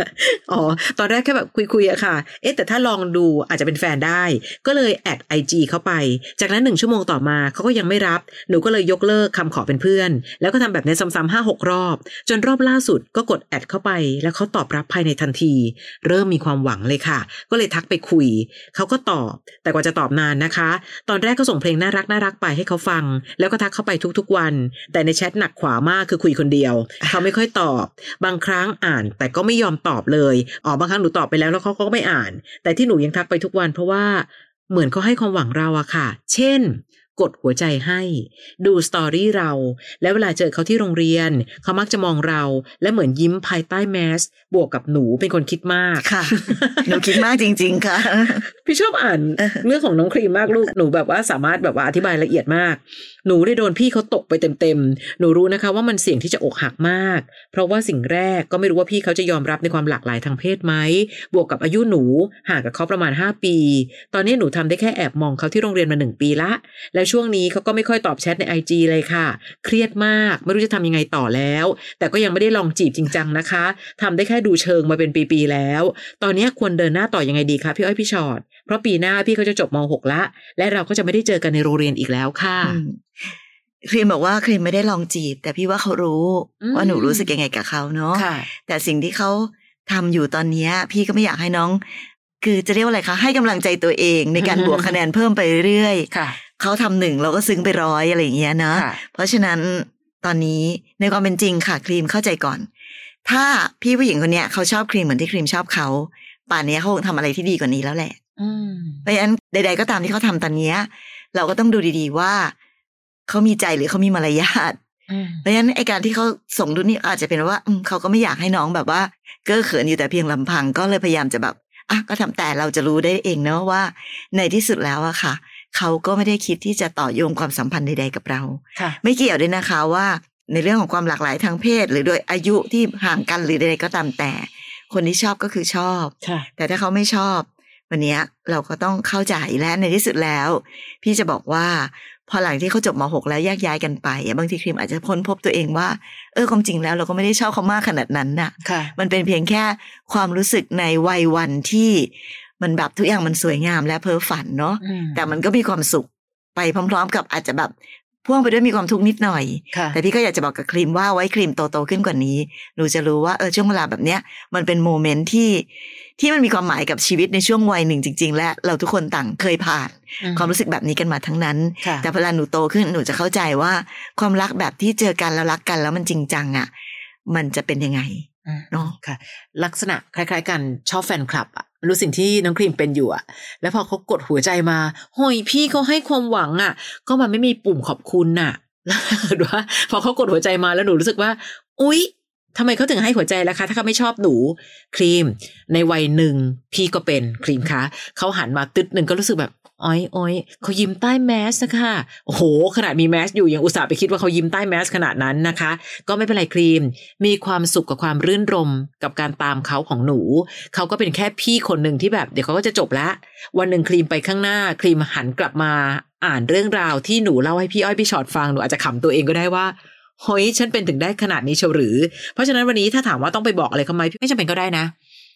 [0.52, 0.62] อ๋อ
[0.98, 4.24] ตอนแรกแค่แบบคุยๆอะค่ะ เอ๊ะแต่ถ้าลองดูอาจจะเป็นแฟนได้
[4.66, 5.92] ก็เลยแอดไอจีเข้าไป
[6.40, 8.20] จากนั้นหนึ่งชั่วโมงต่อมาเขาก็ยังไม่รับ
[8.50, 11.96] หนูก็เลยยกเลิกคำขอเป็นเพื่อน แล้วก็ทำแบบนี้ซ้ำๆห้าหกรอบ
[12.28, 13.90] จนรอบล่าสุดก็กดแอดเข้าไป
[14.22, 15.54] แล้วเขาตอบรับภายในทันที
[16.08, 17.18] เริ่มมีความหวังเลยค่ะ
[17.50, 18.26] ก็เลยทักไปคุย
[18.74, 19.32] เขาก็ตอบ
[19.62, 20.70] แต่กว่าจะตอบนานนะคะ
[21.08, 23.04] ตอนแรกก็ส่งเพลงน่ารักน่ารักไปให้เขาฟัง
[23.38, 24.54] แล้วก็ทักเข้าไปทุกๆวัน
[24.92, 26.74] แต่ในแชทหนักขวามากคือคุยคนเดียว
[27.08, 27.86] เขาไม่ค่อยตอบ
[28.24, 30.34] บางครั้งอ่านแต่ก็ไม่ยอมตอบเลย
[30.64, 34.04] อ๋อบางครั้งหนูตอบไปแล้วแล้วเขาก็ไม่อ่าน แต่ที่หนูยังทักไปทุกวัน เพราะว่า
[34.70, 36.60] เหมือนเขาให้ความหวังเราอะค่ะ เช่น
[37.20, 38.02] กดหัวใจให้
[38.66, 39.50] ดูสตอรี่เรา
[40.02, 41.30] แล้วเวลาเจอเขาที่โรงเรียน
[41.62, 42.42] เขามักจะมองเรา
[42.82, 44.22] และเหมือนยิ้มภายใต้แมส
[44.54, 46.24] บวกกับหนูเป็นคนคิดมากค่ะ
[46.88, 47.98] หนูคิดมากจริง ๆ ค่ะ
[48.66, 52.74] พี่ชอบอ่านเออเรื่องของน้องครีมมากลูกหนูแบบว่าสามารถแบบว่าอธิบายละเอียดมาก
[53.26, 57.20] หนูได้โดนพี่เขาตกไปเต็มๆหนูรู้นะคะ ว่ามันเสี่ยงที่จะอกหักมาก
[57.52, 60.74] เพราะว่าสิ่งแรกก็ไม่รู้ว่าพี่เขาจะยอมรับในความหลากหลายทางเพศไหม
[61.34, 62.02] บวกกับอายุหนู
[62.48, 63.56] ห่างกับเขาประมาณ 5 ปี
[64.14, 66.52] ตอนนี้หนูทำได้แค่แอบมองเขาที่โรงเรียนมาหนึ่งปีละ
[66.94, 69.26] แล้วช่วงนี้เขาก็ไม่ค่อยตอบแชทในไอจเลยค่ะ
[69.64, 71.66] เครียดมาก ไม่รู้จะทำยังไงต่อแล้ว
[71.98, 73.64] แต่ก็ยังไม่ได้ลองจีบจริงจังนะคะ
[74.02, 75.82] ทำได้แค่ดูเชิงมาเป็นปีๆแล้ว
[76.22, 80.22] ตอนนี้ควรเดินหน้าต่อยังไงดีคะพี่อ้อยพี่ชอ็อตเพราะปีหน้าพี่เขาจะจบม .6 ละ
[80.58, 82.88] และเราก็จะไม่ได้เจอกันในโรงเรียนอีกแล้วค่ะอืม
[83.90, 86.24] ครีมบอกว่าครีมไม่ได้ลองจีบ แต่พี่ว่าเขารู้
[86.62, 89.30] อืมว่าหนูรู้สึกยังไงกับเขาเนาะค่ะแต่สิ่งที่เขา
[89.92, 91.70] ทำอยู่ตอนเนี้ยพี่ก็ไม่อยากให้น้อง
[92.44, 96.28] คือจะเรียกว่าอะไรคะให้กำลังใจตัวเองในการบวกคะแนนเพิ่มไปเรื่อยค่ะ
[96.62, 99.58] เขาทำหนึ่งเราก็ซึ้งไปร้อยอะไรอย่างเงี้ยนะค่ะเพราะฉะนั้น
[100.24, 100.62] ตอนนี้
[101.00, 102.58] ในความเป็นจริงค่ะครีมเข้าใจก่อน
[103.30, 103.44] ถ้า
[103.82, 105.88] พี่ผู้หญิงคนเนี้ยเขาชอบครีมเหมือนที่ครีมชอบเขา
[106.50, 108.70] ป่านเนี้ยเขาคงทำอะไรที่ดีกว่านี้แล้วแหละอืม
[109.02, 110.76] เพราะฉะนั้นใด ๆ ก็ตามที่เขาทำตอนเนี้ย
[111.36, 112.32] เราก็ต้องดูดีๆว่า
[113.28, 114.72] เขามีใจหรือเขามีมารยาท
[115.40, 116.24] เพราะฉะนั้นไอการที่เขา
[116.58, 119.00] ส่งดูนี่อาจจะเป็นว่าเขาก็ไม่อยากให้น้องแบบว่า
[119.46, 121.54] เก้อเขินอยู่แต่เพียงลำพังก็เลยพยายามจะแบบ
[121.90, 123.82] อะก็ทำแต่เราจะรู้ได้เองเนาะว่า
[124.36, 125.34] ในที่สุดแล้วอะค่ะ
[125.76, 128.42] เขาก็ไม่ได้คิดที่จะต่อโยงความสัมพันธ์ใดๆกับเรา
[129.02, 130.06] ไม่เกี่ยวด้วยนะคะว่า
[130.52, 134.32] ในเรื่องของความหลากหลายทางเพศ หรือโดยอายุที่ห่างกันหรือใดๆก็ตามแต่
[134.92, 136.04] คนที่ชอบก็คือชอบ
[136.56, 137.40] แต่ถ้าเขาไม่ชอบ
[137.90, 138.18] วันนี้
[138.50, 140.48] เราก็ต้องเข้าใจและในที่สุดแล้ว
[141.02, 141.66] พี่จะบอกว่า
[142.28, 145.88] พอหลังที่เขาจบม .6 แล้วแยกย้ายกันไปบางทีครีมอาจจะค้นพบตัวเองว่า
[146.34, 148.50] เออความจริงแล้วเราก็ไม่ได้ชอบเขามากขนาดนั้นน่ะ
[148.98, 149.64] มันเป็นเพียงแค่
[150.12, 151.90] ความรู้สึกในวัยวันที่
[152.62, 154.76] มันแบบทุกอย่างมันสวยงามและเพ้อฝันเนาะ
[155.14, 156.06] แต่มันก็มีความสุข
[156.56, 157.70] ไปพร้อม ๆ กับอาจจะแบบ
[158.26, 159.44] พ่วงไปด้วยมีความทุกข์นิดหน่อย
[159.92, 162.38] แต่พี่ก็อยากจะบอกกับครีมว่าไว้ครีมโตๆขึ้นกว่านี้
[162.76, 164.20] หนูจะรู้ว่าเออช่วงเวลาแบบเนี้ย
[164.54, 165.50] มันเป็น moment ที่
[166.20, 169.90] ที่มันมีความหมายกับชีวิตในช่วงวัยหนึ่งจริง ๆ และเราทุกคนต่างเคยผ่าน
[170.38, 171.58] ความรู้สึกแบบนี้กันมาทั้งนั้น
[172.02, 173.72] แต่เวลาหนูโตขึ้นหนูจะเข้าใจว่า
[174.20, 176.68] ความรักแบบที่เจอกันแล้วรักกันแล้วมันจริงจังอะ
[177.34, 178.00] มันจะเป็นยังไง
[178.72, 179.16] เนาะค่ะ
[179.64, 183.22] ลักษณะคล้าย ๆ กันชอบแฟนคลับอะ รู้สิ่งที่น้องครีมเป็นอยู่อะ
[183.60, 184.78] แล้วพอเขากดหัวใจมา
[185.14, 186.72] โหยพี่เขาให้ความหวังอะ
[187.08, 188.52] ก็มันไม่มีปุ่มขอบคุณน่ะ
[188.86, 189.00] แล้ว
[189.44, 189.60] ว่า
[189.90, 191.30] พอเขากดหัวใจมาแล้วหนูรู้สึกว่า
[191.82, 192.00] อุ๊ย
[192.58, 194.34] ทำไมเขาถึงให้หัวใจล่ะคะ ถ้าเขาไม่ชอบหนู
[194.96, 195.24] ครีม
[195.72, 196.34] ในวัยหนึ่ง
[196.74, 197.82] พี่ก็เป็นครีมคะ
[198.18, 199.52] เขาหันมาตึ๊ดหนึ่งก็รู้สึกแบบ
[199.84, 201.94] อ้อยอ้อยเขายิ้มใต้แมสนะคะ
[202.26, 202.42] โอ้โห
[202.76, 205.70] ขนาดมีแมสอยู่ยังอุตส่าห์ไปคิดว่าเขายิ้มใต้แมสขนาดนั้นนะคะ
[206.08, 206.82] ก็ไม่เป็นไรครีม
[207.24, 208.70] มีความสุขกับความรื่นรม
[209.02, 210.20] กับการตามเขาของหนู
[210.74, 213.12] เขาก็เป็นแค่พี่คนหนึ่งที่แบบเดี๋ยวเขาก็จะจบล้ว
[213.58, 215.72] วันหนึ่งครีมไปข้างหน้า ครีมหันกลับมา
[216.24, 219.66] อ่านเรื่องราวที่หนูเล่าให้พี่อ้อยพี่ชอดฟังหนูอาจจะขำตัวเองก็ได้ว่า
[220.24, 221.96] เฮ้ยฉันเป็นถึงได้ขนาดนี้เชียวหรือ
[222.34, 224.84] เพราะฉะนั้นวันนี้ถ้าถามว่าต้องไปบอกอะไรเขาไหมไม่จำเป็นก็ได้นะ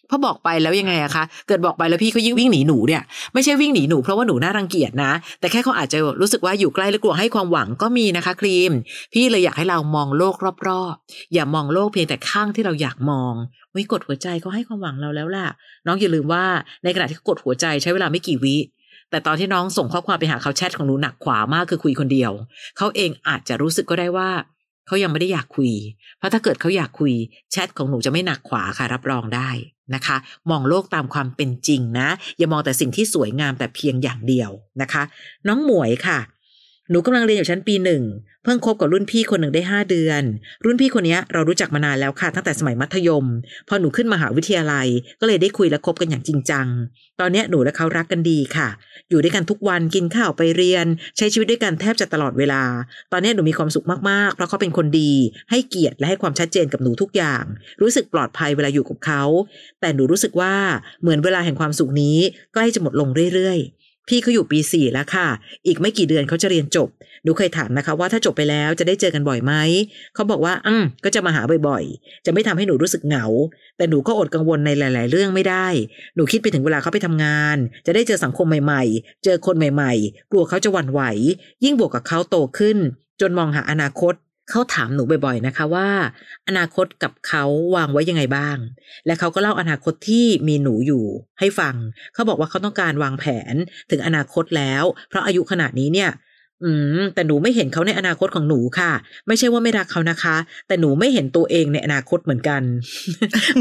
[0.09, 3.01] พอบอกไปแล้วยังไงอะคะ เกิดบอกไปแล้วพี่เขายิ่งวิ่งหนีหนูเนี่ย
[3.33, 8.71] ไม่ใช่วิ่งหนีหนูเพราะว่าหนูน่ารังเกียจนะ แต่แค่เขาอาจจะรู้สึกว่าอยู่ใกล้และกลัวให้ความหวังก็มีนะคะครีม
[9.13, 10.35] พี่เลยอยากให้เรามองโลก
[10.67, 13.33] รอบๆ อย่ามองโลกเพียงแต่ข้างที่เราอยากมอง
[13.75, 15.47] วิกดหัวใจเขาให้ความหวังเราแล้วล่ะ
[15.87, 16.45] น้องอย่าลืมว่า
[16.83, 18.55] ในขณะที่กดหัวใจใช้เวลาไม่กี่วิ
[19.09, 22.31] แต่ตอนที่น้องส่งข้อความไปหาเขาแชทของหนูหนักขวามากคือคุยคนเดียว
[22.77, 24.29] เขาเองอาจจะรู้สึกก็ได้ว่า
[24.87, 25.71] เขายังไม่ได้อยากคุย
[26.17, 27.13] เพราะถ้าเกิดเขาอยากคุย
[27.51, 29.49] แชทของหนูจะไม่หนักขวาค่ะรับรองได้
[29.95, 30.17] นะคะ
[30.49, 35.03] มองโลกตามความเป็นจริงนะ อย่ามองแต่สิ่งที่สวยงามแต่เพียงอย่างเดียวนะคะ
[35.47, 36.19] น้องหมวยค่ะ
[36.89, 38.03] หนูกำลังเรียนอยู่ชั้นปีหนึ่ง
[38.43, 40.23] เพิ่งคบกับรุ่นพี่คนหนึ่งได้ห้าเดือน
[40.65, 43.25] รุ่นพี่คนนี้เรารู้จักมานานแล้วค่ะตั้งแต่สมัยมัธยม
[43.67, 44.87] พอหนูขึ้นมหาวิทยาลัย
[45.19, 46.67] ก็เลยได้คุยและคบกันอย่างจริงจัง
[47.19, 48.67] ตอนนี้หนูและเขารักกันดีค่ะ
[49.09, 50.85] อยู่ด้วยกันทุกวันกินข้าวไปเรียน
[51.17, 52.63] ใช้ชีวิตด้วยกันแทบจะตลอดเวลา
[53.11, 55.11] ตอนนี้หนูมีความสุขมากๆ เพราะเขาเป็นคนดี
[55.49, 57.43] ให้เกียรติและให้ความชัดเจนกับหนูทุกอย่าง
[57.81, 59.23] รู้สึกปลอดภัยเวลาอยู่กับเขา
[59.81, 60.55] แต่หนูรู้สึกว่า
[61.01, 62.17] เหมือนเวลาแห่งความสุขนี้
[62.53, 63.59] ใกล้จะหมดลงเรื่อย
[64.07, 65.27] พี่เขาอยู่ปีสี่แล้วค่ะ
[65.67, 66.89] อีกไม่กี่เดือนเขาจะเรียนจบ
[67.23, 69.53] หนูเคยถามนะคะ ว่าถ้าจบไปแล้วจะได้เจอกันบ่อยไหม
[70.15, 73.25] เขาบอกว่า อืมก็จะมาหาบ่อยๆ จะไม่ทำให้หนูรู้สึกเหงา
[73.77, 75.67] แต่หนูก็อดกังวลในหลาย ๆ เรื่องไม่ได้
[76.15, 81.01] หนูคิดไปถึงเวลาเขาไปทำงาน จะได้เจอสังคมใหม่ ๆ เจอคนใหม่ ๆ กลัวเขาจะหวั่นไหว
[81.63, 82.77] ยิ่งบวกกับเขาโตขึ้น
[83.21, 84.13] จนมองหาอนาคต
[84.49, 85.89] เขาถามหนูบ่อยๆนะคะว่า
[86.47, 87.43] อนาคตกับเขา
[87.75, 88.57] วางไว้ยังไงบ้าง
[89.05, 91.05] และเขาก็เล่าอนาคตที่มีหนูอยู่
[91.39, 91.75] ให้ฟัง
[92.13, 93.55] เขาบอกว่าเขาต้องการวางแผน
[93.91, 96.09] ถึงอนาคตแล้ว เพราะอายุขนาดนี้เนี่ย
[96.63, 98.91] อืม แต่หนูไม่เห็นเขาในอนาคตของหนูค่ะ
[99.27, 100.35] ไม่ใช่ว่าไม่รักเขานะคะ
[100.67, 102.61] แต่หนูไม่เห็นตัวเองในอนาคตเหมือนกัน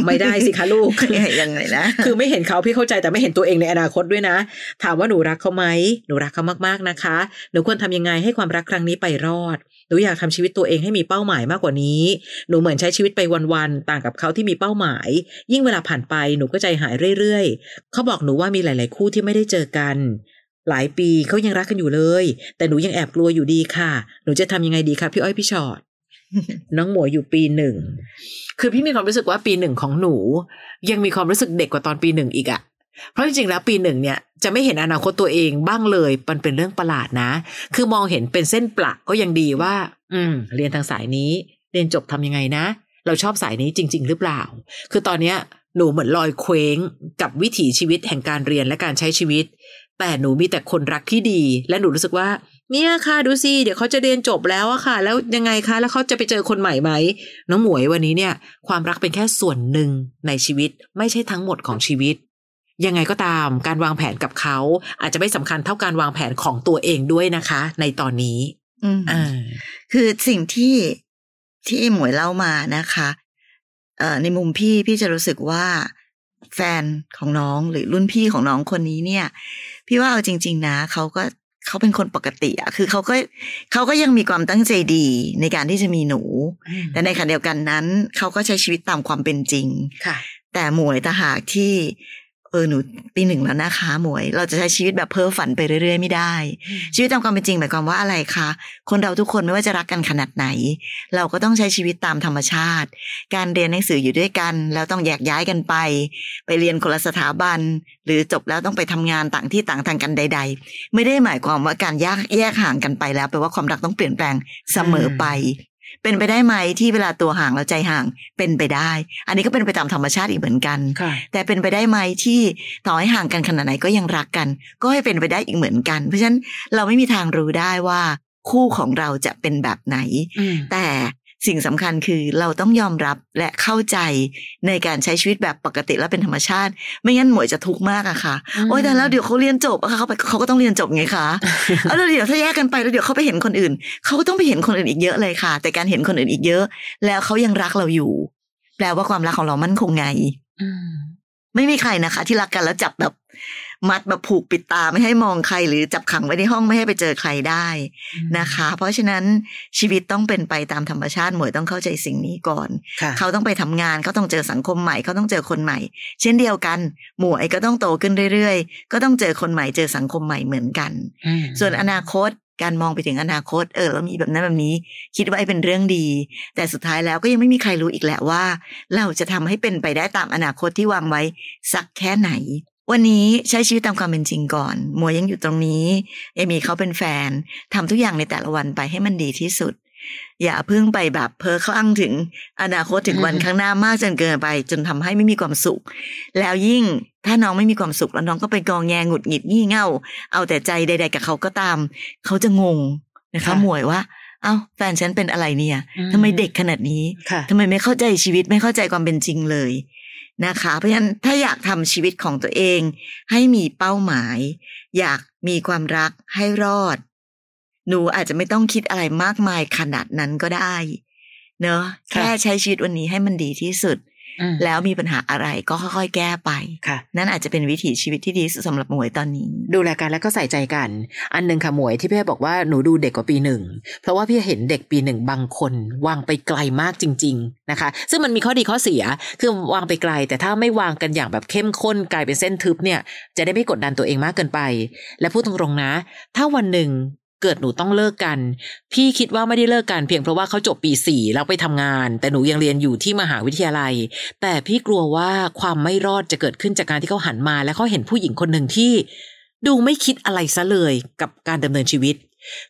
[0.06, 0.90] ไม่ได้สิคะลูก
[1.42, 4.36] ยังไงนะคือไม่เห็นเขาพี่เข้าใจแต่ไม่เห็นตัวเองในอนาคตด้วยนะ
[4.82, 5.64] ถามว่าหนูรักเขาไหม
[6.06, 7.16] หนูรักเขามากๆนะคะ
[7.52, 12.02] หนูควรทำยังไงให้ความรักครั้งนี้ไปรอดหนูอยากทำชีวิตตัวเองให้มีเป้าหมายมากกว่านี้
[12.48, 13.20] หนูเหมือนใช้ชีวิตไป
[13.52, 15.08] วันๆ ต่างกับเขาที่มีเป้าหมาย
[15.52, 19.96] ยิ่งเวลาผ่านไปหนูก็ใจหายเรื่อยๆ เขาบอกหนูว่ามีหลาย ๆ คู่ที่ไม่ได้เจอกัน
[20.68, 22.24] หลายปีเขายังรักกันอยู่เลย
[22.56, 23.90] แต่หนูยังแอบกลัวอยู่ดีค่ะ
[24.24, 25.78] หนูจะทำยังไงดีคะพี่อ้อยพี่ชอด
[26.76, 27.74] น้องหมวยอยู่ปีหนึ่ง
[28.60, 30.14] คือพี่มีความรู้สึกว่าปีหนึ่งของหนู
[30.90, 32.60] ยังมีความรู้สึกเด็กกว่าตอนปีหนึ่งอีกอะ
[33.12, 37.30] เพราะจริงๆแล้วปีหนึ่งเนี่ยจะไม่เห็นอนาคตตัวเองบ้างเลย มันเป็นเรื่องประหลาดนะ
[37.74, 39.74] คือมองเห็นเป็นเส้นปละก็ยังดีว่า
[40.14, 41.30] อืม เรียนทางสายนี้
[41.72, 42.64] เรียนจบทำยังไงนะ
[43.06, 44.40] เราชอบสายนี้จริง ๆ หรือเปล่า
[44.92, 45.36] คือตอนเนี้ย
[45.76, 46.76] หนูเหมือนลอยเคว้ง
[47.22, 49.44] กับวิถีชีวิตแห่งการเรียนและการใช้ชีวิต
[49.98, 52.28] แต่หนูมีแต่คนรักที่ดี และหนูรู้สึกว่า
[52.72, 56.90] เนี่ยค่ะดูสิเดี๋ยวเขาจะเรียนจบแล้วอะค่ะ แล้วยังไงคะแล้วเขาจะไปเจอคนใหม่ไหม
[57.50, 58.32] น้องหมวยวันนี้เนี่ย
[58.68, 59.90] ความรักเป็นแค่ส่วนหนึ่ง
[60.26, 62.16] ในชีวิต ไม่ใช่ทั้งหมดของชีวิต
[62.86, 64.58] ยังไงก็ตามการวางแผนกับเขา
[65.00, 68.38] อาจจะไม่สำคัญเท่าการวางแผนของตัวเองด้วยนะคะ ในตอนนี้
[68.84, 69.34] อืมอ่า
[69.92, 70.74] คือสิ่งที่
[71.68, 73.08] ที่หมวยเล่ามานะคะ
[73.98, 75.64] เอ่อในมุมพี่พี่จะรู้สึกว่า
[76.54, 76.84] แฟน
[77.18, 79.26] ของน้องหรือรุ่นพี่ของน้องคนนี้เนี่ย
[79.88, 81.22] พี่ว่าเอาจริง ๆ นะเขาก็
[81.66, 83.14] เขาเป็นคนปกติอะคือเขาก็
[83.72, 85.06] เขาก็ยังมีความตั้งใจดี
[85.40, 86.22] ในการที่จะมีหนู
[86.92, 89.66] แต่ในขณะเดียวกันนั้น เขาก็ใช้ชีวิตตามความเป็นจริง
[90.06, 90.16] ค่ะ
[90.54, 92.78] แต่หมวยตาหากที่เออหนู
[93.16, 96.34] ปีหนึ่งแล้วนะคะหมวย เราจะใช้ชีวิตแบบเพ้อฝันไปเรื่อยๆ ไม่ได้
[96.94, 98.48] ชีวิตตามความเป็นจริงหมายความว่าอะไรคะ
[98.90, 100.46] คนเราทุกคนไม่ว่าจะรักกันขนาดไหน
[101.14, 102.88] เราก็ต้องใช้ชีวิตตามธรรมชาติ
[103.34, 105.74] การเรียนหนังสืออยู่ด้วยกัน แล้วต้องแยกย้ายกันไป
[106.46, 107.58] ไปเรียนคนละสถาบัน
[108.06, 114.34] หรือจบแล้วต้องไปทำงานต่างที่ต่างทางกันใด ๆ ไม่ได้หมายความว่าการแยกแยกห่างกันไปแล้วแปลว่าความรักต้องเปลี่ยนแปลง
[114.72, 115.24] เสมอไป
[116.02, 118.04] เป็นไปได้ไหมที่เวลาตัวห่างแล้วใจห่าง
[118.38, 118.90] เป็นไปได้
[119.28, 122.40] อันนี้ก็เป็นไปตามธรรมชาติอีกเหมือนกันค่ะแต่เป็นไปได้ไหมที่
[122.86, 124.48] ต่อให้ห่างกันขนาดไหนก็ยังรักกัน
[124.82, 126.38] ก็ให้เป็นไปได้อีกเหมือนกัน เพราะฉะนั้น
[126.74, 128.02] เราไม่มีทางรู้ได้ว่า
[128.50, 129.98] คู่ของเราจะเป็นแบบไหน
[130.38, 130.86] อืมแต่
[131.46, 133.98] สิ่งสำคัญคือเราต้องยอมรับและเข้าใจ
[134.66, 136.72] ในการใช้ชีวิตแบบปกติและเป็นธรรมชาติ
[137.02, 138.34] ไม่งั้นหมวยจะทุกข์มากอะค่ะ
[138.68, 141.26] โอ๊ยแต่แล้วเดี๋ยวเขาเรียนจบอะค่ะเขาไปเขาก็ต้องเรียนจบไงคะ
[141.82, 143.72] เอาแล้วเดี๋ยวถ้าแยกกันไปแล้วเดี๋ยวเขาไปเห็นคนอื่น
[144.04, 146.64] เขาก็ต้องไปเห็นคนอื่นอีกเยอะเลยค่ะ แต่การเห็นคนอื่นอีกเยอะ
[147.06, 148.12] แล้วเขายังรักเราอยู่
[148.76, 150.06] แปลว่าความรักของเรามั่นคงไง
[150.60, 150.90] อืม
[151.54, 153.12] ไม่มีใครนะคะ ที่รักกันแล้วจับแบบ
[153.90, 157.68] มัดแบบผูกปิดตาไม่ให้มองใคร หรือจับขังไว้ในห้องไม่ให้ไปเจอใครได้
[158.38, 159.24] นะคะ เพราะฉะนั้น
[159.78, 162.68] ชีวิตต้องเป็นไปตามธรรมชาติหมวยต้องเข้าใจสิ่งนี้ก่อน
[163.02, 165.78] ค่ะเขาต้องไปทำงานเขาต้องเจอสังคมใหม่เขาต้องเจอคนใหม่
[166.20, 166.78] เช่นเดียวกัน
[167.20, 170.92] หมวยก็ต้องโตขึ้นเรื่อยๆ ก็ต้องเจอคนใหม่เจอสังคมใหม่เหมือนกัน
[171.26, 172.30] อืมส่วนอนาคต
[172.62, 174.74] การมองไปถึงอนาคต เออแล้วมีแบบนั้นแบบนี้
[175.16, 176.06] คิดว่าเป็นเรื่องดี
[176.56, 178.44] แต่สุดท้ายแล้วก็ยังไม่มีใครรู้อีกแหละว่า
[178.96, 181.22] เราจะทำให้เป็นไปได้ตามอนาคตที่วางไว้
[181.72, 182.30] สักแค่ไหน
[182.90, 185.84] วันนี้ใช้ชีวิตตามความเป็นจริงก่อนหมวยยังอยู่ตรงนี้
[186.34, 187.30] เอมีเขาเป็นแฟน
[187.74, 189.74] ทำทุกอย่างในแต่ละวันไปให้มันดีที่สุด
[190.42, 192.12] อย่าเพิ่งไปแบบเพ้อคลั่งถึง
[192.62, 195.80] อนาคตถึงวันข้างหน้ามากจนเกินไป จนทำให้ไม่มีความสุข
[196.38, 196.84] แล้วยิ่ง
[197.26, 199.86] ถ้าน้องไม่มีความสุขแล้วน้องก็ไปกองแงหงุดหงิดงี่เง่า
[200.32, 201.78] เอาแต่ใจใด ๆ กับเขาก็ตาม
[202.26, 202.78] เขาจะงง
[203.34, 204.00] นะคะค่ะหมวยว่า
[204.42, 209.72] เอ้าแฟนฉันเป็นอะไรเนี่ยอืมทำไมเด็กขนาดนี้ค่ะทำไมไม่เข้าใจชีวิตไม่เข้าใจความเป็นจริงเลย
[210.44, 212.80] นะคะ เพราะฉะนั้นถ้าอยากทำชีวิตของตัวเอง
[213.30, 214.38] ให้มีเป้าหมาย
[214.98, 216.98] อยากมีความรักให้รอด
[217.88, 220.76] หนูอาจจะไม่ต้องคิดอะไรมากมายขนาดนั้นก็ได้
[221.62, 224.15] เนอะค่ะแค่ใช้ชีวิตวันนี้ให้มันดีที่สุดอืม
[224.64, 226.50] แล้วมีปัญหาอะไรก็ค่อยๆ แก้ไป
[226.88, 230.88] ค่ะ นั่นอาจจะเป็นวิถีชีวิตที่ดีที่สุดสำหรับหมวยตอนนี้ ดูแลกันแล้วก็ใส่ใจกัน
[231.34, 233.62] อันหนึ่งค่ะหมวยที่พี่บอกว่าหนูดูเด็กกว่าปีหนึ่ง
[234.02, 235.72] เพราะว่าพี่เห็นเด็กปีหนึ่งบางคน
[236.06, 239.02] วางไปไกลมากจริง ๆนะคะ ซึ่งมันมีข้อดีข้อเสีย
[239.40, 243.00] คือวางไปไกล แต่ถ้าไม่วางกันอย่างแบบเข้มข้นกลายเป็นเส้นทึบเนี่ย
[243.36, 244.60] จะได้ไม่กดดันตัวเองมากเกินไป
[245.20, 245.92] และพูดตรงๆนะ
[246.36, 246.90] ถ้าวันหนึ่ง
[247.42, 248.38] เกิดหนูต้องเลิกกัน
[248.92, 253.94] พี่คิดว่าไม่ได้เลิกกันเพียงเพราะว่าเขาจบปีสี่แล้วไปทำงาน แต่หนูยังเรียนอยู่ที่มหาวิทยาลัย
[254.42, 258.92] แต่พี่กลัวว่าความไม่รอดจะเกิดขึ้นจากการที่เขาหันมา และเขาเห็นผู้หญิงคนหนึ่งที่
[259.66, 262.16] ดูไม่คิดอะไรซะเลยกับการดำเนินชีวิต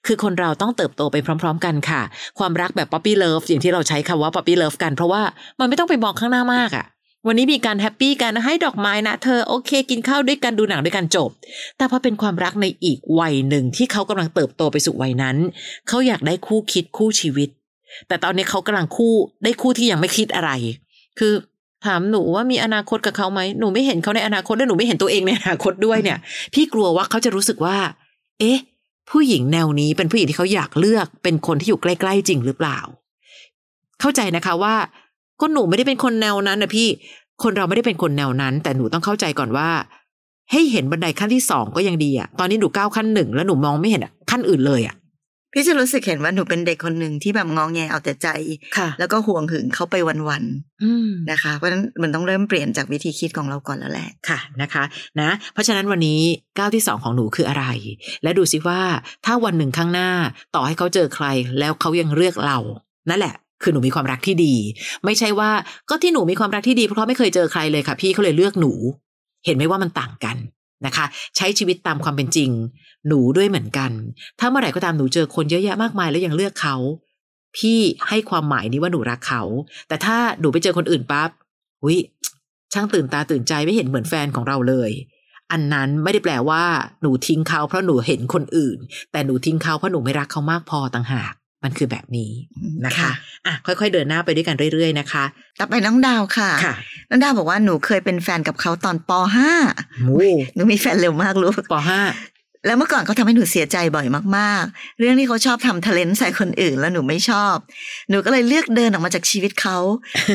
[0.07, 2.03] คือคนเราต้องเติบโตไปพร้อม ๆ กันค่ะ
[2.39, 5.23] ความรักแบบ puppy love อย่างที่เราใช้คำว่า puppy love กันเพราะว่า
[5.61, 6.87] มันไม่ต้องไปมองข้างหน้ามากอะ
[7.29, 11.31] วันนี้มีการ happy กันให้ดอกไม้นะเธอโอเค กินข้าวด้วยกันดูหนังด้วยกันจบ
[11.77, 15.37] แต่พอเป็นความรักในอีกวัยหนึ่งที่เขากำลังเติบโตไปสู่วัยนั้น
[15.89, 17.49] เขาอยากได้คู่คิดคู่ชีวิต
[18.09, 20.51] แต่ตอนนี้เขากำลังคู่ได้คู่ที่ยังไม่คิดอะไร
[21.19, 21.33] คือ
[21.87, 26.19] ถามหนูว่ามีอนาคตกับเขาไหมหนูไม่เห็นเขาในอนาคตและหนูไม่เห็นตัวเองในอนาคตด้วยเนี่ย
[26.55, 27.77] พี่กลัวว่าเขาจะรู้สึกว่า
[28.41, 28.59] เอ๊ะ
[29.11, 32.79] ผู้หญิงแนวนี้เป็นผู้หญิงที่เขาอยากเลือกเป็นคนที่อยู่ใกล้ๆจริงหรือเปล่า
[34.01, 34.75] เข้าใจนะคะว่า
[35.40, 36.88] ก็หนูไม่ได้เป็นคนแนวนั้นนะพี่
[37.42, 39.68] คนเราไม่ได้เป็นคนแนวนั้น แต่หนูต้องเข้าใจก่อนว่า
[40.53, 44.96] ให้เห็นบันไดขั้นที่สองก็ยังดีอะตอนนี้หนูก้าวขั้นหนึ่งแล้วหนูมองไม่เห็นอะขั้นอื่นเลยอะ
[45.53, 48.29] พี่จะรู้สึกเห็นว่าหนูเป็นเด็กคนหนึ่งที่แบบงองแงเอาแต่ใจ
[48.77, 50.44] ค่ะแล้วก็ห่วงหึงเขาไปวัน
[50.83, 54.85] อืมๆนะคะ เพราะฉะนั้นมันต้องเริ่มเปลี่ยนจากวิธีคิดของเราก่อนแล้วแหละค่ะนะคะ
[55.20, 56.20] นะ เพราะฉะนั้นวันนี้
[56.59, 57.64] ก้าวที่สองของหนูคืออะไร
[58.22, 58.81] และดูสิว่า
[59.25, 60.11] ถ้าวันหนึ่งข้างหน้า
[60.55, 61.27] ต่อให้เขาเจอใคร
[61.59, 62.59] แล้วเขายังเลือกเรา
[63.11, 64.55] นั่นแหละ คือหนูมีความรักที่ดี
[65.05, 65.51] ไม่ใช่ว่า
[65.90, 68.73] ก็ที่หนูมีความรักที่ดีเพราะเขาไม่เคยเจอใครเลยค่ะ พี่เขาเลยเลือกหนู
[69.45, 70.37] เห็นไหมว่ามันต่างกัน
[70.87, 72.51] นะคะ ใช้ชีวิตตามความเป็นจริง
[73.09, 73.90] หนูด้วยเหมือนกัน
[74.40, 76.77] ถ้าเมื่อไหร่ก็ตามหนูเจอคนเยอะแยะมากมายแล้วยังเลือกเขา
[77.57, 79.42] พี่ให้ความหมายนี้ว่าหนูรักเขา
[79.88, 81.31] แต่ถ้าหนูไปเจอคนอื่นปั๊บ
[81.83, 81.99] อุ้ย
[82.73, 84.90] ช่างตื่นตาตื่นใจไม่เห็นเหมือนแฟนของเราเลย
[85.53, 86.64] อันนั้นไม่ได้แปลว่า
[87.03, 88.79] หนูทิ้งเขาเพราะหนูเห็นคนอื่น
[89.12, 91.33] แต่หนูทิ้งเขาเพราะหนูไม่รักเขามากพอต่างหาก
[91.64, 92.31] มันคือแบบนี้
[92.87, 93.11] นะคะค่ะ
[93.47, 95.25] อะค่อยๆเดินหน้าไปด้วยกันเรื่อยๆนะคะ
[95.59, 96.75] ต่อไปน้องดาวค่ะค่ะ
[97.09, 99.11] น้องดาวบอกว่าหนูเคยเป็นแฟนกับเขาตอนป
[100.03, 102.01] โอ้ .5 หนูมีแฟนเร็วมากลูกปห้า
[102.67, 107.57] แล้วเมื่อก่อนเขาทำให้หนูเสียใจบ่อยมากๆ เรื่องที่เขาชอบทำทะเลนใส่คนอื่น แล้วหนูไม่ชอบ
[108.11, 109.79] หนูก็เลยเลือกเดินออกมาจากชีวิตเขา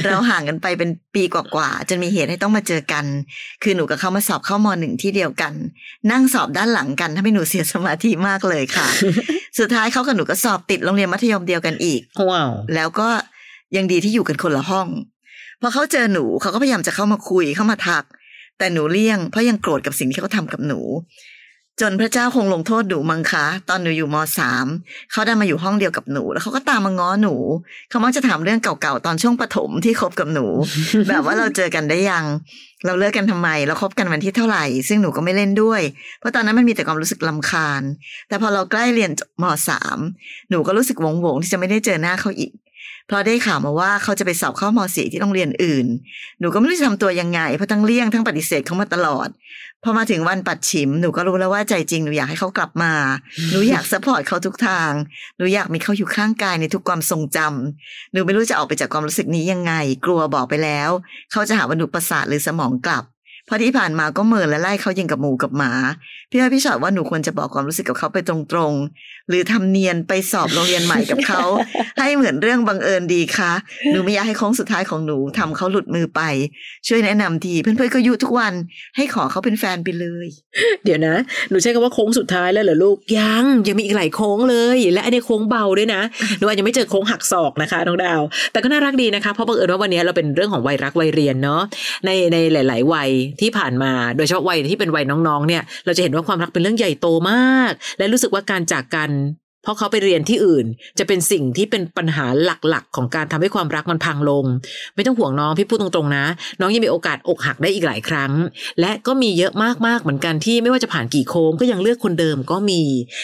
[0.04, 3.06] เราห่างกันไปเป็นปีกว่าๆจนมีเหตุให้ต้องมาเจอกัน
[3.64, 5.54] คือหนูกับเขามาสอบเข้ามหนึ่งที่เดียวกัน
[6.12, 8.88] นั่งสอบด้านหลังกันทำให้หนูเสียสมาธิมากเลยค่ะ
[9.60, 13.10] สุดท้ายเขากับหนูก็สอบติดโรงเรียนมัธยมเดียวกันอีกว้าวแล้วก็
[13.76, 14.88] ยังดีที่อยู่กันคนละห้อง
[15.62, 18.04] พอเขาเจอหนูเขาก็พยายามจะเข้ามาคุยเข้ามาทัก
[18.58, 20.80] แต่หนูเลี่ยงเพราะยังโกรธกับสิ่งที่เขาทำกับหนู
[21.82, 24.66] จนพระเจ้าคงลงโทษหนูมั้งคะ ตอนหนูอยู่มสาม
[25.12, 27.36] เขาได้มาอยู่ห้องเดียวกับหนู แล้วเขาก็ตามมาง้อหนู
[27.90, 30.46] เขามักจะถามเรื่องเก่าๆตอนช่วงประถมที่คบกับหนู
[31.10, 32.26] แบบว่าเราเจอกันได้ยัง
[32.86, 35.82] เราเลิกกันทำไม เราคบกันวันที่เท่าไหร่ ซึ่งหนูก็ไม่เล่นด้วย
[36.20, 37.82] เพราะตอนนั้นมันมีแต่ความรู้สึกลำคาญ
[38.28, 39.98] แต่พอเราใกล้เรียนจบมสาม
[40.50, 42.52] หนูก็รู้สึกวงวงๆที่จะไม่ได้เจอหน้าเขาอีก
[43.08, 45.88] เพราะได้ข่าวมาว่าเขาจะไปสอบเข้ามสี่ที่โรงเรียนอื่น
[46.40, 49.30] หนูก็ไม่รู้จะทำตัวยังไง เพราะทั้งเลี่ยงทั้งปฏิเสธเขามาตลอด
[49.84, 52.94] พอมาถึงวันปัดฉิม หนูก็รู้แล้วว่าใจจริงหนูอยากให้เขากลับมา
[53.52, 54.92] หนูอยาก support เขาทุกทาง
[55.38, 59.74] หนูอยากมีเขาอยู่ข้างกายในทุกความทรงจำหนูไม่รู้จะออกไปจากความรู้สึกนี้ยังไง
[60.06, 60.90] กลัวบอกไปแล้ว
[61.32, 63.04] เขาจะหาว่าหนูประสาทหรือสมองกลับ
[63.46, 65.72] เพราะที่ผ่านมาก็เมินและไล่เขายิงกับหมูกับหมา
[66.30, 68.74] พี่อ้อยพี่ฉอดว่าหนูควรจะบอกความรู้สึกกับเขาไปตรง
[69.30, 71.44] หรือทำเนียนไปสอบโรงเรียนใหม่กับเขา
[72.00, 73.52] ให้เหมือนเรื่องบังเอิญดีคะ
[73.92, 76.22] หนูไม่อยากให้โค้งสุดท้ายของหนูทำเขาหลุดมือไป
[76.88, 78.54] ช่วยแนะนำทีเพื่อนๆก็ยุทุกวัน
[78.96, 80.28] ให้ขอเขาเป็นแฟนไปเลย
[80.84, 81.16] เดี๋ยวนะ
[81.50, 86.02] หนูใช้คำว่าโค้งสุดท้ายแล้วเหรอลูกยังยังมีอีกหลายโค้งเลย และอันนี้โค้งเบาด้วยนะ
[86.38, 91.62] หนูอาจจะไม่เจอโค้งหักศอกนะคะน้องดาว แต่ก็น่ารักดีนะคะเพราะบังเอิญว่าวันนี้เราเป็นเรื่องของวัยรักวัยเรียนเนาะ
[92.06, 93.10] ในในหลาย ๆ วัย
[93.42, 99.10] ที่ผ่านมา โดยเฉพาะวัยที่เป็นวัยน้องๆเนี่ย เราจะเห็นว่าความรักเป็นเรื่องใหญ่โตมาก และรู้สึกว่าการจากกัน
[99.64, 100.66] เพราะเขาไปเรียนที่อื่น
[101.00, 104.46] จะเป็นสิ่งที่เป็นปัญหาหลักๆ ของการทำให้ความรักมันพังลง
[104.96, 106.26] ไม่ต้องห่วงน้องพี่พูดตรงๆนะ
[106.60, 108.32] น้องยังมีโอกาสอกหักได้อีกหลายครั้ง
[108.80, 109.54] และก็มีเยอะ
[109.88, 112.82] มากๆเหมือนกันที่ไม่ว่าจะผ่านกี่โค้งก็ยังเลือกคนเดิมก็มี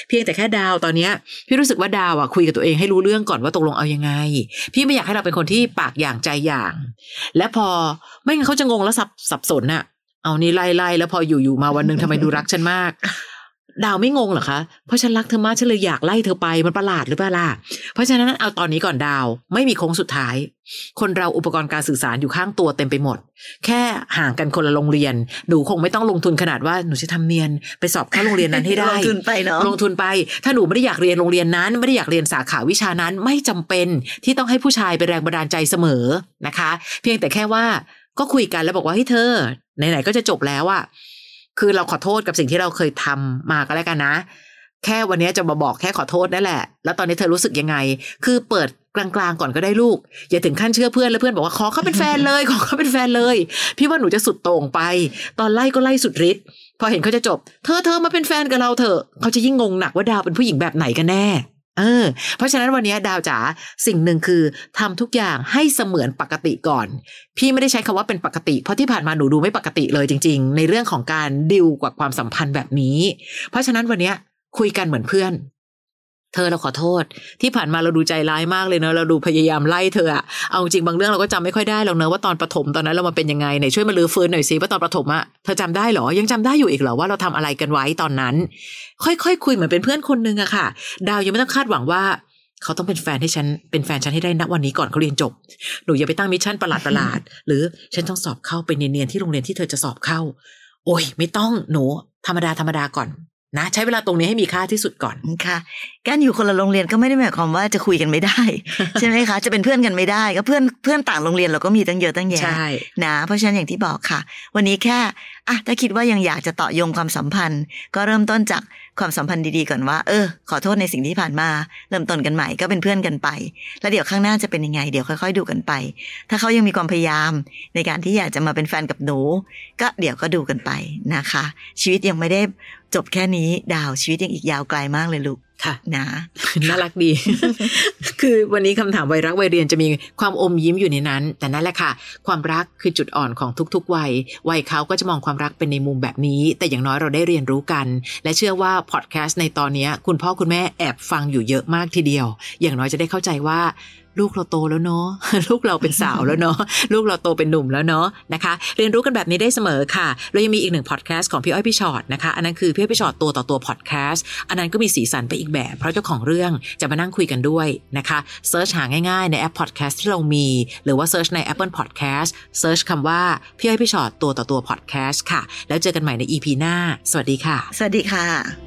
[0.07, 1.09] เพียงแต่แค่ดาวตอนนี้
[1.47, 4.11] พี่รู้สึกว่าดาวอะคุยกับตัวเองให้รู้เรื่องก่อนว่าตกลงเอายังไง
[4.73, 6.73] พี่ไม่อยากให้เราเป็นคนที่ปากอย่างใจอย่าง
[7.37, 7.67] และพอ
[8.23, 9.83] ไม่งั้นเขาจะงงแล้วสับสับสนน่ะ
[10.23, 12.91] เอานี่ไล่ไล่แล้วพออยู่อยู่มาวันหนึ่งทำไมดูรักฉันมาก
[13.85, 17.47] ดาวไม่งงเหรอคะ เพราะฉันรักเธอมากฉันเลยอยากไล่เธอไปมันประหลาดหรือเปล่าล่ะ
[17.93, 20.35] เพราะฉะนั้นเอาตอนนี้ก่อนดาวไม่มีโค้งสุดท้าย
[20.99, 23.17] คนเราอุปกรณ์การสื่อสารอยู่ข้างตัวเต็มไปหมด
[23.65, 23.81] แค่
[24.17, 25.13] ห่างกันคนละโรงเรียน
[25.49, 30.05] หนูคงไม่ต้องลงทุนขนาดว่าหนูจะทำเนียนไปสอบเข้าโรงเรียนนั้นให้ได้ ลงทุนไปเนาะลงทุนไป
[30.43, 33.87] ถ้าหนูไม่ได้อยากเรียนโรงเรียนนั้น ไม่ได้อยากเรียนสาขาวิชานั้นไม่จำเป็น
[34.23, 36.03] ที่ต้องให้ผู้ชายเป็นแรงบันดาลใจเสมอ
[36.47, 37.65] นะคะ เพียงแต่แค่ว่า
[38.19, 39.31] ก็คุยกันแล้วบอกว่าเฮ้ยเธอ
[39.77, 40.83] ไหนๆก็จะจบแล้วอะ
[41.59, 44.13] คือเราขอโทษกับสิ่งที่เราเคยทำมาก็แล้วกันนะ
[44.85, 47.75] แค่วันนี้จะมาบอกแค่ขอโทษนั่นแหละ แล้วตอนนี้เธอรู้สึกยังไง
[48.25, 49.97] คือเปิดกลางๆก่อนก็ได้ลูก
[50.31, 53.35] อย่าถึงขั้นเชื่อเพื่อนแล้วเพื่อนบอกว่าขอเขาเป็นแฟนเลย ขอเขาเป็นแฟนเลย
[53.77, 54.79] พี่ว่าหนูจะสุดโต่งไป
[55.39, 56.43] ตอนไล่ก็ไล่สุดฤทธิ์
[56.79, 61.25] พอเห็นเขาจะจบ เธอเธอมาเป็นแฟนกับเราเถอะเขาจะยิ่งงงหนักว่าดาวเป็นผู้หญิงแบบไหนกันแน่
[61.77, 62.05] เออ
[62.37, 63.37] เพราะฉะนั้นวันนี้ดาวจ๋า
[63.87, 64.43] สิ่งหนึ่งคือ
[64.79, 66.87] ทำทุกอย่างให้เสมือนปกติก่อน
[67.37, 72.97] พี่ไม่ได้ใช้คำว่าเป็นปกติ เพราะที่ผ่านมาหนูดูไม่ปกติเลยจริง ๆ ในเรื่องของการดิวกับความสัมพันธ์แบบนี้
[73.51, 74.11] เพราะฉะนั้นวันนี้
[74.57, 75.33] คุยกันเหมือนเพื่อน
[76.33, 77.03] เธอเราขอโทษ
[77.41, 88.35] ที่ผ่านมาเราดูใจร้ายมากเลยเนอะเราดูพยายามไล่เธออะเอาจริงบางเรื่องเราก็จำไม่ค่อยได้หรอกเนอะว่าตอนประถมตอนนั้นเรามาเป็นยังไงไหนช่วยมาลือฟื้นหน่อยสิว่าตอนประถมอะเธอจำได้เหรอยังจำได้อยู่อีกเหรอว่าเราทำอะไรกันไว้ตอนนั้น
[89.03, 90.65] ค่อยๆคุยเหมือนเป็นเพื่อนคนนึงอะค่ะ
[91.07, 92.03] ดาวยังไม่ต้องคาดหวังว่า
[92.63, 95.31] เขาต้องเป็นแฟนให้ฉันเป็นแฟนฉันให้ได้ณวันนี้ก่อนเขาเรียนจบ
[95.85, 97.61] หนูอย่าไปตั้งมิชชั่นประหลาดประหลาด หรือ
[97.95, 100.19] ฉันต้องสอบเข้าไปเนียนๆที่โรงเรียนที่เธอจะสอบเข้า
[100.85, 101.83] โอ้ยไม่ต้องหนู
[102.27, 103.07] ธรรมดาธรรมดาก่อน
[103.57, 105.57] นะใช้เวลาตรงนี้ให้มีค่าที่สุดก่อนค่ะ
[106.07, 108.39] การอยู่คนละโรงเรียนก็ไม่ได้หมายความว่าจะคุยกันไม่ได้
[108.99, 112.65] ใช่ไหมคะ จะเป็นเพื่อนกันไม่ได้ ก็เพื่อนเพื่อนต่างโรงเรียนเราก็มีตั้งเยอะตั้งแยะใช่
[113.03, 114.19] นะ เพราะฉะนั้นอย่างที่บอกค่ะ
[114.55, 114.99] วันนี้แค่
[115.49, 117.61] อะถ้าคิดว่ายังอยากจะต่อยงความสัมพันธ์
[117.95, 118.63] ก็เริ่มต้นจาก
[118.99, 121.49] ความสัมพันธ์ดีๆก่อนว่า เออ ขอโทษในสิ่งที่ผ่านมา
[121.89, 123.29] เริ่มต้นกันใหม่ก็เป็นเพื่อนกันไป
[123.81, 125.71] แล้วเดี๋ยวข้างหน้าจะเป็นยังไง เดี๋ยวค่อยๆ ดูกันไป
[126.29, 127.31] ถ้าเขายังมีความพยายาม
[127.75, 129.19] ในการที่อยากจะมาเป็นแฟนกับหนู
[129.81, 130.71] ก็เดี๋ยวก็ดูกันไป
[131.15, 131.43] นะคะ
[131.81, 132.41] ชีวิตยังไม่ได้
[132.95, 136.05] จบแค่นี้ดาวชีวิตยังอีกยาวไกลมากเลยลูกค่ะนะ
[136.69, 137.11] น่ารักดี
[138.21, 139.87] คือวันนี้คำถามวัยรักวัยเรียนจะมี
[140.19, 141.91] ความอมยิ้มอยู่ในนั้น แต่นั่นแหละค่ะ
[142.27, 144.11] ความรักคือจุดอ่อนของทุกๆวัย
[144.49, 147.85] วัยเขาก็จะมองความรักเป็นในมุมแบบนี้ แต่อย่างน้อยเราได้เรียนรู้กัน
[148.23, 152.27] และเชื่อว่าพอดแคสต์ในตอนนี้คุณพ่อคุณแม่แอบฟังอยู่เยอะมากทีเดียว
[152.61, 153.59] อย่างน้อยจะได้เข้าใจว่า
[154.19, 155.07] ลูกเราโตแล้วเนาะ
[155.49, 156.57] ลูกเราเป็นสาวแล้วเนาะ
[156.93, 166.51] ลูกเราโตเป็นหนุ่มแล้วเนาะนะคะ เรียนรู้กันแบบนี้ได้เสมอค่ะเรายังมีอีกหนึ่งพอดแคสต์ของพี่อ้อยพี่ฉอดนะคะอันนั้นคือพี่อ้อยพี่ฉอดตัวต่อตัวพอดแคสต์อันนั้นก็มีสีสันไปอีกแบบ เพราะเจ้าของเรื่อง
[166.81, 170.47] จะมานั่งคุยกันด้วยนะคะ search หาง่ายๆในแอปพอดแคสต์ที่เรามี
[170.85, 173.21] หรือว่า search ใน Apple Podcast search คำว่า
[173.59, 176.75] พี่อ้อยพี่ฉอดตัวต่อตัวพอดแคสต์ค่ะ แล้วเจอกันใหม่ใน EP หน้า
[177.11, 178.66] สวัสดีค่ะ สวัสดีค่ะ